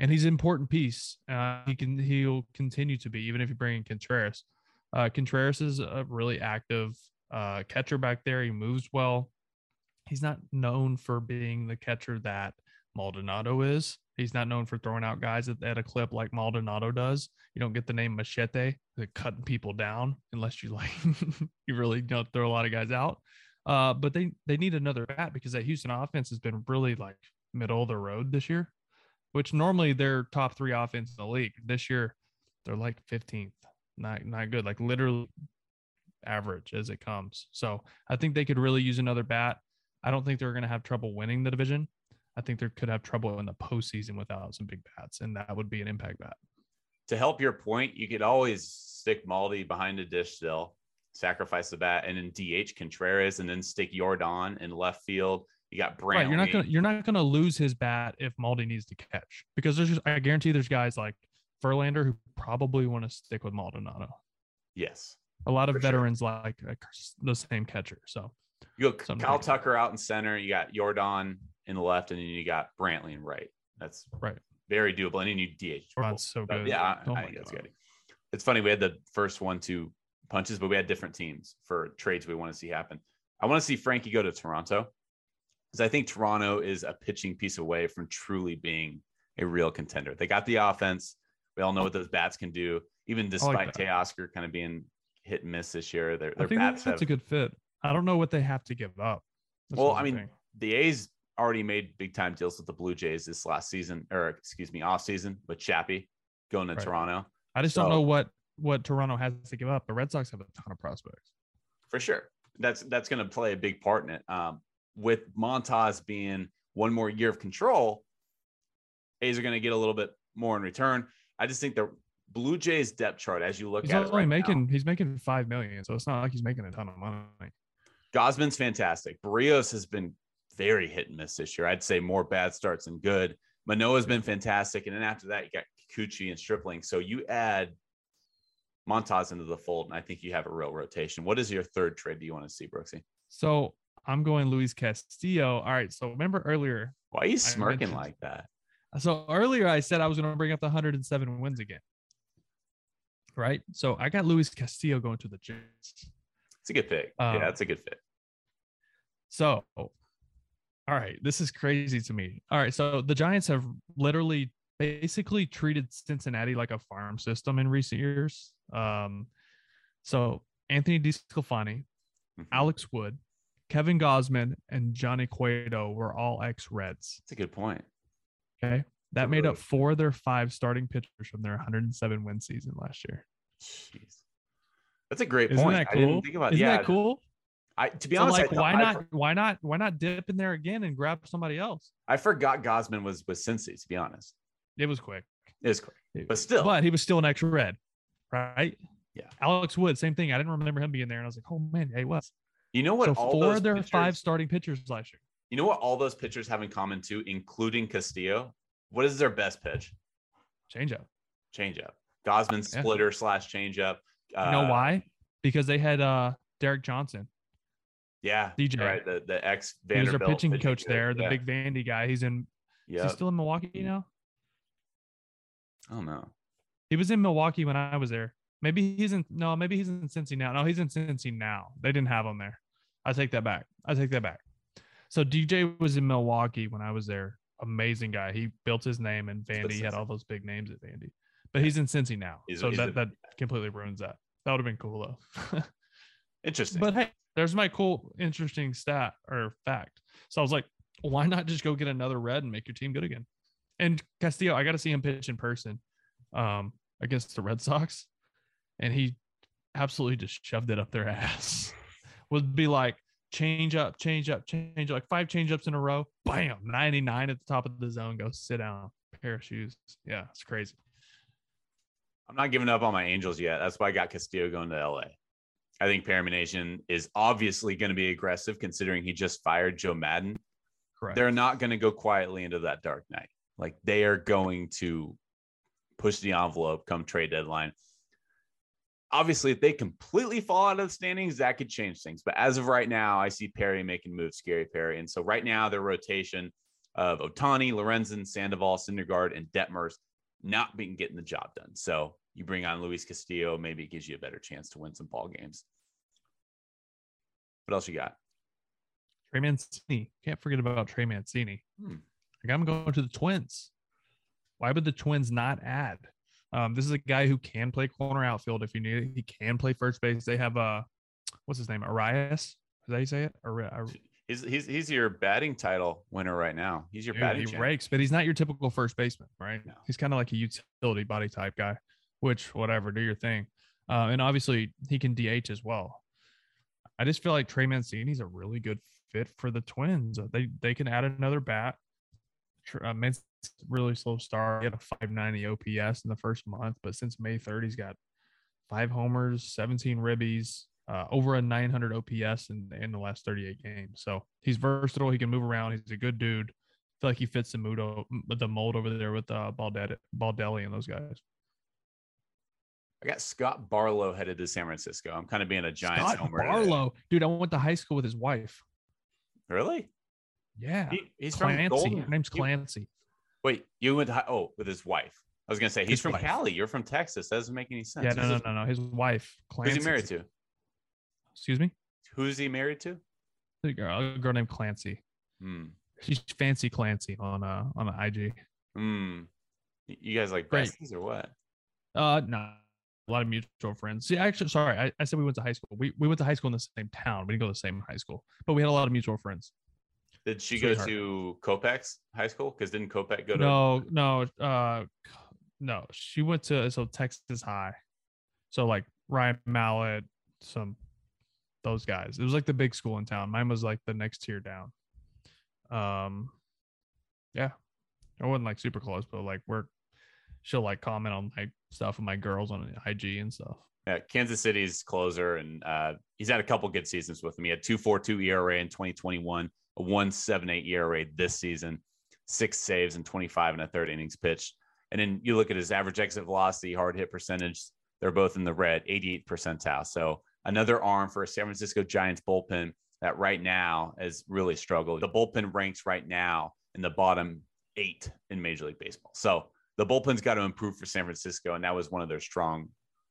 [0.00, 1.16] and he's an important piece.
[1.30, 4.44] Uh, he can he'll continue to be even if you bring in Contreras.
[4.92, 6.98] Uh, Contreras is a really active
[7.32, 8.42] uh, catcher back there.
[8.42, 9.30] He moves well.
[10.08, 12.54] He's not known for being the catcher that
[12.96, 13.98] Maldonado is.
[14.22, 17.28] He's not known for throwing out guys at, at a clip like Maldonado does.
[17.54, 18.76] You don't get the name Machete,
[19.14, 20.90] cutting people down, unless you like
[21.66, 23.20] you really don't throw a lot of guys out.
[23.66, 27.16] Uh, but they they need another bat because that Houston offense has been really like
[27.52, 28.72] middle of the road this year,
[29.32, 31.52] which normally they're top three offense in the league.
[31.64, 32.14] This year,
[32.64, 33.52] they're like 15th.
[33.98, 34.64] Not not good.
[34.64, 35.28] Like literally
[36.26, 37.48] average as it comes.
[37.52, 39.58] So I think they could really use another bat.
[40.04, 41.88] I don't think they're going to have trouble winning the division.
[42.36, 45.54] I think they could have trouble in the postseason without some big bats, and that
[45.54, 46.34] would be an impact bat.
[47.08, 50.74] To help your point, you could always stick Maldi behind the dish still,
[51.12, 55.44] sacrifice the bat, and then DH Contreras, and then stick Yordan in left field.
[55.70, 56.14] You got Brantley.
[56.14, 59.44] Right, you're not gonna you're not gonna lose his bat if Maldi needs to catch
[59.56, 61.14] because there's just I guarantee there's guys like
[61.62, 64.08] Verlander who probably want to stick with Maldonado.
[64.74, 65.16] Yes,
[65.46, 65.90] A lot of For sure.
[65.90, 66.82] veterans like, like
[67.20, 67.98] the same catcher.
[68.06, 68.32] So
[68.78, 69.38] you got Kyle.
[69.38, 70.36] Tucker out in center.
[70.38, 71.36] You got Yordan
[71.66, 73.48] in the left, and then you got Brantley and right.
[73.78, 74.38] That's Right.
[74.68, 75.20] very doable.
[75.20, 75.92] And then you DH.
[75.96, 76.68] Yordan's oh, so But good.
[76.68, 77.68] Yeah, I, Oh I think that's good.
[78.32, 79.92] It's funny we had the first one two
[80.30, 82.98] punches, but we had different teams for trades we want to see happen.
[83.40, 84.86] I want to see Frankie go to Toronto
[85.70, 89.00] because I think Toronto is a pitching piece away from truly being
[89.38, 90.14] a real contender.
[90.14, 91.16] They got the offense.
[91.56, 92.80] We all know what those bats can do.
[93.08, 93.86] Even despite that.
[93.86, 94.84] Teoscar kind of being
[95.24, 97.52] hit and miss this year, their, I their think bats that's have a good fit.
[97.82, 99.22] I don't know what they have to give up.
[99.70, 100.28] That's well, I mean, thing.
[100.58, 101.08] the A's
[101.42, 104.80] already made big time deals with the Blue Jays this last season, or excuse me,
[104.82, 106.08] off season with Chappie
[106.52, 106.84] going to Right.
[106.84, 109.86] Toronto I just so- don't know what what Toronto has to give up.
[109.86, 111.32] The Red Sox have a ton of prospects.
[111.90, 112.28] for sure.
[112.58, 114.22] That's that's going to play a big part in it.
[114.28, 114.60] Um,
[114.94, 118.04] with Montas being one more year of control,
[119.22, 121.06] A's are going to get a little bit more in return.
[121.38, 121.90] I just think the
[122.30, 124.84] Blue Jays depth chart, as you look He's at only it right making now, he's
[124.84, 127.50] making five million, so it's not like he's making a ton of money.
[128.14, 129.20] Gausman's fantastic.
[129.22, 130.14] Berrios has been
[130.56, 131.66] very hit and miss this year.
[131.66, 133.36] I'd say more bad starts than good.
[133.66, 135.64] Manoah's been fantastic, and then after that, you got
[135.96, 136.82] Kikuchi and Stripling.
[136.82, 137.70] So you add
[138.88, 141.24] Montas into the fold, and I think you have a real rotation.
[141.24, 143.02] What is your third trade do you want to see, Brooksy?
[143.28, 143.74] So
[144.06, 145.60] I'm going Luis Castillo.
[145.60, 145.92] All right.
[145.92, 146.94] So remember earlier.
[147.10, 148.46] Why are you smirking like that?
[148.98, 151.78] So earlier I said I was going to bring up the 107 wins again.
[153.36, 153.62] Right.
[153.72, 156.10] So I got Luis Castillo going to the Giants.
[156.60, 157.12] It's a good pick.
[157.18, 157.98] Um, yeah, that's a good fit.
[159.28, 159.64] So,
[160.88, 162.42] all right, this is crazy to me.
[162.50, 163.64] All right, so the Giants have
[163.96, 168.52] literally basically treated Cincinnati like a farm system in recent years.
[168.72, 169.26] Um,
[170.02, 171.84] so Anthony DeSclafani,
[172.40, 172.46] Mhm.
[172.50, 173.18] Alex Wood,
[173.68, 177.20] Kevin Gausman, and Johnny Cueto were all ex-Reds.
[177.20, 177.84] That's a good point.
[178.64, 182.72] Okay, that made up four of their five starting pitchers from their 107 win season
[182.76, 183.26] last year.
[183.60, 184.16] Jeez.
[185.10, 185.76] That's a great Isn't point.
[185.76, 186.06] that I cool?
[186.06, 186.76] didn't think about Isn't yeah.
[186.78, 187.22] that cool?
[187.82, 188.94] I to be So honest, like, why not?
[188.94, 189.58] for- Why not?
[189.60, 191.90] Why not dip in there again and grab somebody else?
[192.06, 193.80] I forgot Gausman was with Cincy.
[193.80, 194.34] To be honest,
[194.78, 195.24] It was quick.
[195.62, 195.96] It was quick,
[196.28, 197.76] but still, But he was still an extra red,
[198.32, 198.78] right?
[199.14, 199.24] Yeah.
[199.40, 200.32] Alex Wood, same thing.
[200.32, 202.30] I didn't remember him being there, and I was like, oh man, yeah, he was.
[202.72, 203.06] you know what?
[203.06, 205.20] So all four those of their five starting pitchers last year.
[205.50, 208.54] You know what all those pitchers have in common too, including Castillo?
[208.90, 209.92] What is their best pitch?
[210.68, 211.06] Change up.
[211.56, 211.90] Changeup.
[212.26, 212.80] Gausman Yeah.
[212.80, 213.96] splitter slash changeup.
[214.36, 215.04] Uh, You know why?
[215.42, 217.28] Because they had uh Derek Johnson.
[218.22, 218.80] Yeah, DJ.
[218.80, 219.04] right.
[219.04, 221.28] The the ex He was our pitching coach there, the yeah.
[221.28, 222.06] big Vandy guy.
[222.06, 222.46] He's in.
[222.86, 224.06] Yeah, he still in Milwaukee now?
[225.90, 226.28] I don't know.
[226.90, 228.34] He was in Milwaukee when I was there.
[228.60, 229.24] Maybe he's in.
[229.30, 230.52] No, maybe he's in Cincy now.
[230.52, 231.68] No, he's in Cincy now.
[231.80, 232.60] They didn't have him there.
[233.04, 233.66] I take that back.
[233.84, 234.40] I take that back.
[235.08, 237.38] So DJ was in Milwaukee when I was there.
[237.60, 238.32] Amazing guy.
[238.32, 239.82] He built his name and Vandy.
[239.82, 241.10] Had all those big names at Vandy.
[241.52, 242.40] But he's in Cincy now.
[242.46, 244.16] He's- so he's that, the- that completely ruins that.
[244.44, 245.16] That would have been cool
[245.52, 245.58] though.
[246.44, 246.80] Interesting.
[246.80, 250.00] but hey, there's my cool, interesting stat or fact.
[250.28, 250.64] So I was like,
[251.02, 253.26] why not just go get another red and make your team good again?
[253.78, 255.80] And Castillo, I got to see him pitch in person
[256.32, 258.06] um, against the Red Sox,
[258.78, 259.16] and he
[259.74, 261.72] absolutely just shoved it up their ass.
[262.30, 262.96] Would be like
[263.32, 266.06] change up, change up, change up, like five change ups in a row.
[266.24, 268.16] Bam, 99 at the top of the zone.
[268.16, 268.90] Go sit down,
[269.20, 269.76] pair of shoes.
[270.04, 270.74] Yeah, it's crazy.
[272.28, 273.58] I'm not giving up on my Angels yet.
[273.58, 275.02] That's why I got Castillo going to LA.
[275.82, 279.94] I think Perry Minasian is obviously going to be aggressive considering he just fired Joe
[279.94, 280.38] Maddon.
[280.96, 281.16] Correct.
[281.16, 283.28] They're not going to go quietly into that dark night.
[283.58, 285.16] Like they are going to
[285.98, 287.72] push the envelope come trade deadline.
[289.10, 292.22] Obviously, if they completely fall out of the standings, that could change things.
[292.24, 295.00] But as of right now, I see Perry making moves, Scary Perry.
[295.00, 296.52] And so right now, their rotation
[296.94, 299.94] of Ohtani, Lorenzen, Sandoval, Syndergaard, and Detmers
[300.44, 301.74] not being getting the job done.
[301.74, 304.94] So you bring on Luis Castillo, maybe it gives you a better chance to win
[304.94, 305.64] some ball games.
[307.66, 308.16] What else you got?
[309.32, 310.10] Trey Mancini.
[310.24, 311.62] Can't forget about Trey Mancini.
[311.82, 311.96] Hmm.
[312.44, 313.70] I got him going to the Twins.
[314.58, 315.98] Why would the Twins not add?
[316.52, 319.10] Um, this is a guy who can play corner outfield if you need it.
[319.14, 320.24] He can play first base.
[320.24, 320.82] They have uh,
[321.46, 321.82] what's his name?
[321.82, 322.32] Arraez.
[322.34, 322.56] Is
[322.88, 323.34] that how you say it?
[323.44, 326.86] Ari- Ari- He's, he's, he's your batting title winner right now.
[326.90, 327.60] He's your Dude, batting he champ.
[327.60, 329.60] rakes, but he's not your typical first baseman, right?
[329.66, 329.72] No.
[329.86, 331.76] He's kind of like a utility body type guy,
[332.20, 333.46] which whatever, do your thing.
[333.90, 336.00] Uh, and obviously he can DH as well.
[336.98, 338.78] I just feel like Trey Mancini's a really good
[339.10, 340.18] fit for the Twins.
[340.18, 341.76] Uh, They they can add another bat.
[342.80, 343.24] Uh, Mancini's
[343.68, 344.62] really slow start.
[344.62, 347.96] He had a 590 OPS in the first month, but since May 3rd, he's got
[348.70, 354.00] five homers, 17 ribbies, uh, over a 900 OPS in, in the last 38 games.
[354.02, 355.10] So he's versatile.
[355.10, 355.72] He can move around.
[355.72, 356.50] He's a good dude.
[356.50, 357.80] I feel like he fits the mood,
[358.28, 361.20] the mold over there with uh, Baldelli, Baldelli and those guys.
[363.02, 365.10] I got Scott Barlow headed to San Francisco.
[365.10, 366.38] I'm kind of being a giant Scott homer.
[366.38, 366.50] today.
[366.52, 367.22] Barlow, dude.
[367.22, 368.62] I went to high school with his wife.
[369.48, 369.88] Really?
[370.58, 371.68] Yeah, He, he's from Clancy.
[371.68, 372.02] Golden.
[372.02, 372.86] Her name's Clancy.
[373.42, 375.18] Wait, you went to hi- oh with his wife.
[375.48, 376.20] I was gonna say he's His from wife.
[376.22, 376.52] Cali.
[376.52, 377.28] You're from Texas.
[377.28, 378.04] That doesn't make any sense.
[378.04, 378.66] Yeah, no, no, no, no.
[378.66, 379.74] His wife, Clancy.
[379.74, 380.24] Who's he married to?
[381.34, 381.72] Excuse me.
[382.14, 382.98] Who's he married to?
[383.64, 385.02] A girl, a girl named Clancy.
[385.40, 385.64] Hmm.
[386.00, 388.34] She's fancy Clancy on uh on the IG.
[388.76, 389.22] Hmm.
[389.88, 390.68] You guys like Great.
[390.68, 391.30] besties or what?
[391.94, 392.50] Uh, no,
[393.08, 394.06] a lot of mutual friends.
[394.06, 395.76] See, actually, sorry, I, I said we went to high school.
[395.76, 397.26] We we went to high school in the same town.
[397.26, 399.16] We didn't go to the same high school, but we had a lot of mutual
[399.18, 399.52] friends.
[400.24, 400.78] Did she Sweetheart.
[400.78, 402.54] go to Copex High School?
[402.56, 403.40] Because didn't Copex go to?
[403.40, 404.84] No, no, uh,
[405.60, 405.84] no.
[405.90, 407.72] She went to so Texas High,
[408.50, 410.04] so like Ryan Mallett,
[410.40, 410.76] some
[411.64, 412.18] those guys.
[412.18, 413.30] It was like the big school in town.
[413.30, 414.72] Mine was like the next tier down.
[415.70, 416.28] Um,
[417.34, 417.50] yeah,
[418.20, 419.64] I wasn't like super close, but like we're
[420.42, 423.56] she'll like comment on my stuff and my girls on IG and stuff.
[423.86, 427.44] Yeah, Kansas City's closer, and uh, he's had a couple good seasons with him.
[427.44, 431.80] He had two four two ERA in 2021, a one seven eight ERA this season,
[432.26, 434.54] six saves and 25 and a third innings pitched.
[434.92, 437.60] And then you look at his average exit velocity, hard hit percentage.
[438.00, 439.86] They're both in the red, 88 percentile.
[439.86, 445.00] So another arm for a San Francisco Giants bullpen that right now has really struggled.
[445.00, 447.40] The bullpen ranks right now in the bottom
[447.76, 449.12] eight in Major League Baseball.
[449.14, 449.46] So
[449.78, 452.68] the bullpen's got to improve for San Francisco, and that was one of their strong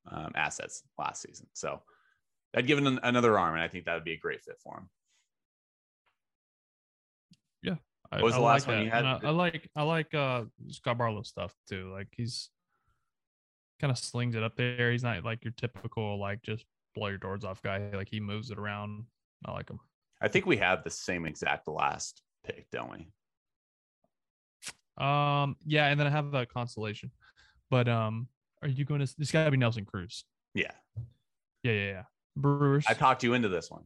[0.09, 1.47] um, assets last season.
[1.53, 1.82] So
[2.55, 4.78] I'd give him another arm, and I think that would be a great fit for
[4.78, 4.89] him.
[8.12, 8.97] I, What was I the last like one you that.
[8.97, 9.26] And had?
[9.26, 11.91] I, I like I like uh Scott Barlow stuff too.
[11.91, 12.49] Like he's
[13.80, 14.91] kind of slings it up there.
[14.91, 17.89] He's not like your typical like just blow your doors off guy.
[17.93, 19.05] Like he moves it around.
[19.45, 19.80] I like him.
[20.22, 23.07] I think we have the same exact last pick, don't we?
[25.02, 27.12] Um yeah, and then I have the constellation.
[27.70, 28.28] But um
[28.62, 30.24] are you going to this gotta be Nelson Cruz.
[30.54, 30.72] Yeah.
[31.64, 32.04] Yeah, yeah, yeah.
[32.36, 32.86] Brewers.
[32.88, 33.84] I talked you into this one.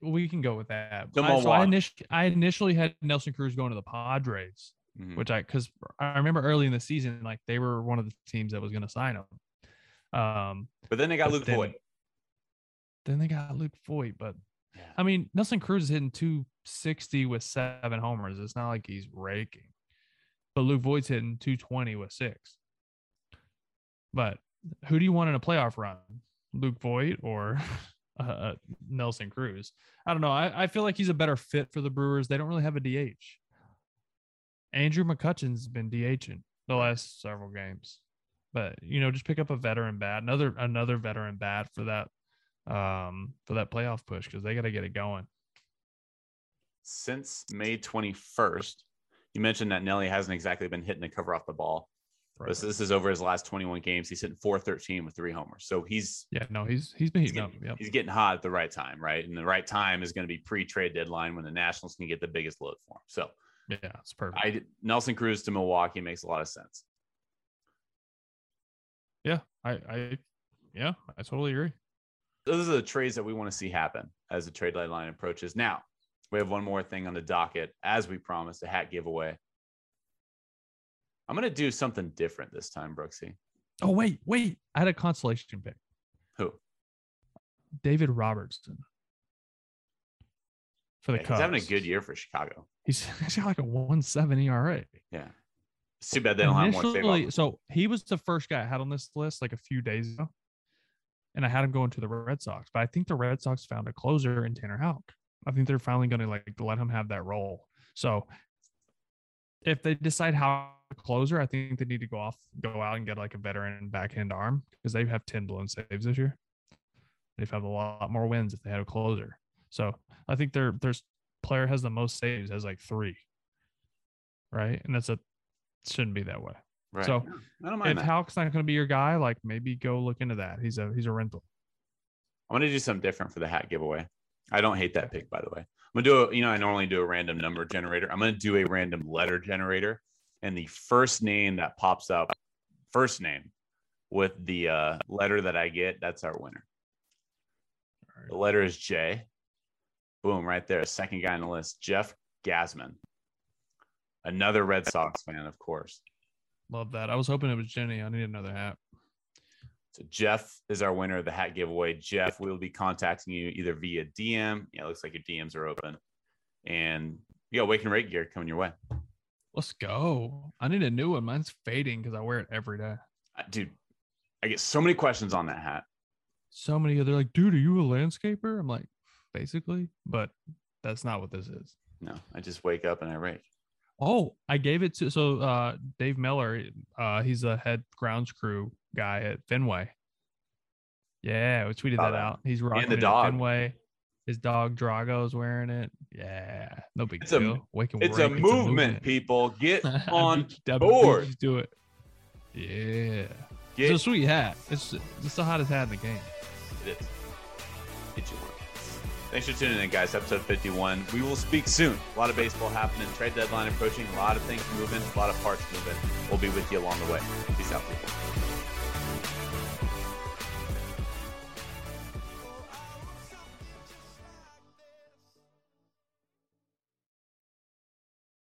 [0.00, 1.08] we can go with that.
[1.12, 4.72] The I, so I, initially, I initially had Nelson Cruz going to the Padres.
[5.00, 5.16] Mhm.
[5.16, 8.12] which I because I remember early in the season, like they were one of the
[8.26, 10.18] teams that was going to sign him.
[10.20, 11.74] Um, But then they got Luke then- Voit.
[13.06, 14.34] Then they got Luke Voit, but
[14.74, 14.82] Yeah.
[14.96, 18.38] I mean Nelson Cruz is hitting 260 with seven homers.
[18.38, 19.68] It's not like he's raking,
[20.54, 22.56] but Luke Voit's hitting 220 with six.
[24.14, 24.38] But
[24.86, 25.96] who do you want in a playoff run,
[26.52, 27.60] Luke Voit or
[28.20, 28.52] uh,
[28.88, 29.72] Nelson Cruz?
[30.06, 30.30] I don't know.
[30.30, 32.28] I, I feel like he's a better fit for the Brewers.
[32.28, 33.16] They don't really have a DH.
[34.72, 37.98] Andrew McCutchen's been DHing the last several games,
[38.54, 42.08] but you know, just pick up a veteran bat, another another veteran bat for that
[42.66, 45.26] um for that playoff push because they got to get it going.
[46.82, 48.74] Since May 21st,
[49.34, 51.88] you mentioned that Nelly hasn't exactly been hitting the cover off the ball.
[52.44, 54.08] This, this is over his last 21 games.
[54.08, 55.64] He's hitting 413 with three homers.
[55.66, 57.76] So he's Yeah, no, he's he's been he's getting, Yep.
[57.78, 59.24] he's getting hot at the right time, right?
[59.24, 62.20] And the right time is going to be pre-trade deadline when the Nationals can get
[62.20, 63.02] the biggest load for him.
[63.06, 63.30] So
[63.68, 64.44] Yeah, it's perfect.
[64.44, 66.84] I Nelson Cruz to Milwaukee makes a lot of sense.
[69.22, 70.18] yeah, I I
[70.74, 71.72] yeah, I totally agree.
[72.44, 75.54] Those are the trades that we want to see happen as the trade deadline approaches.
[75.54, 75.82] Now,
[76.30, 79.36] we have one more thing on the docket, as we promised, a hat giveaway.
[81.28, 83.34] I'm going to do something different this time, Brooksy.
[83.80, 85.74] Oh wait, wait, I had a consolation pick.
[86.38, 86.52] Who?
[87.82, 88.78] David Robertson
[91.00, 91.38] for the Yeah, Cubs.
[91.38, 92.66] he's having a good year for Chicago.
[92.84, 94.84] He's, he's got like a one seven ERA.
[95.10, 95.28] Yeah.
[96.00, 98.80] It's too bad they don't have more so he was the first guy I had
[98.80, 100.28] on this list like a few days ago,
[101.34, 102.70] and I had him going to the Red Sox.
[102.72, 105.12] But I think the Red Sox found a closer in Tanner Houck.
[105.46, 107.66] I think they're finally going to like let him have that role.
[107.94, 108.26] So
[109.64, 113.06] if they decide how closer, I think they need to go off, go out and
[113.06, 116.36] get like a veteran backhand arm because they have ten blown saves this year.
[117.38, 119.38] They've had a lot more wins if they had a closer.
[119.70, 119.94] So
[120.28, 120.92] I think their their
[121.42, 123.16] player has the most saves has like three,
[124.50, 124.80] right?
[124.84, 125.18] And that's a
[125.88, 126.54] shouldn't be that way.
[126.92, 127.06] Right.
[127.06, 127.24] so
[127.64, 128.04] I don't mind If that.
[128.04, 130.58] Houck's not going to be your guy, like maybe go look into that.
[130.60, 131.42] He's a he's a rental.
[132.50, 134.06] I'm going to do something different for the hat giveaway.
[134.50, 135.60] I don't hate that pick, by the way.
[135.60, 138.12] I'm going to do a, you know, I normally do a random number generator.
[138.12, 140.02] I'm going to do a random letter generator.
[140.42, 142.30] And the first name that pops up,
[142.92, 143.50] first name
[144.10, 146.64] with the uh, letter that I get, that's our winner.
[148.28, 149.24] The letter is J.
[150.22, 150.84] Boom, right there.
[150.84, 152.14] Second guy on the list, Jeff
[152.44, 152.94] Gasman.
[154.24, 156.00] Another Red Sox fan, of course.
[156.72, 157.10] Love that.
[157.10, 158.00] I was hoping it was Jenny.
[158.00, 158.78] I need another hat.
[159.92, 161.92] So Jeff is our winner of the hat giveaway.
[161.92, 164.66] Jeff, we will be contacting you either via DM.
[164.72, 165.98] Yeah, it looks like your DMs are open.
[166.64, 167.18] And
[167.50, 168.72] you got Wake and Rake gear coming your way.
[169.52, 170.54] Let's go.
[170.60, 171.24] I need a new one.
[171.24, 172.94] Mine's fading because I wear it every day.
[173.50, 173.72] Dude,
[174.42, 175.84] I get so many questions on that hat.
[176.48, 176.94] So many.
[177.02, 178.58] They're like, dude, are you a landscaper?
[178.58, 178.86] I'm like,
[179.34, 180.30] basically, but
[180.82, 181.76] that's not what this is.
[182.00, 183.44] No, I just wake up and I rake.
[184.04, 186.60] Oh, I gave it to so uh Dave Miller,
[186.98, 189.90] uh he's the head grounds crew guy at Fenway.
[191.22, 192.40] Yeah, we tweeted that out.
[192.42, 193.26] He's rocking the dog.
[193.26, 193.74] Fenway.
[194.26, 195.90] His dog Drago's wearing it.
[196.16, 197.66] Yeah, no big It's a- deal.
[197.72, 199.50] Wake and It's a Rake, movement, people.
[199.50, 201.26] Get on beat you- I beat you board.
[201.28, 201.72] to do it.
[202.54, 203.26] Yeah,
[203.76, 204.56] Get it's a sweet hat.
[204.70, 204.94] It's
[205.24, 206.18] it's the hottest hat in the game.
[206.86, 207.06] it is.
[209.32, 210.14] Thanks for tuning in, guys.
[210.14, 211.06] Episode 51.
[211.14, 211.98] We will speak soon.
[212.16, 215.30] A lot of baseball happening, trade deadline approaching, a lot of things moving, a lot
[215.30, 215.96] of parts moving.
[216.28, 217.20] We'll be with you along the way.
[217.56, 218.51] Peace out, people.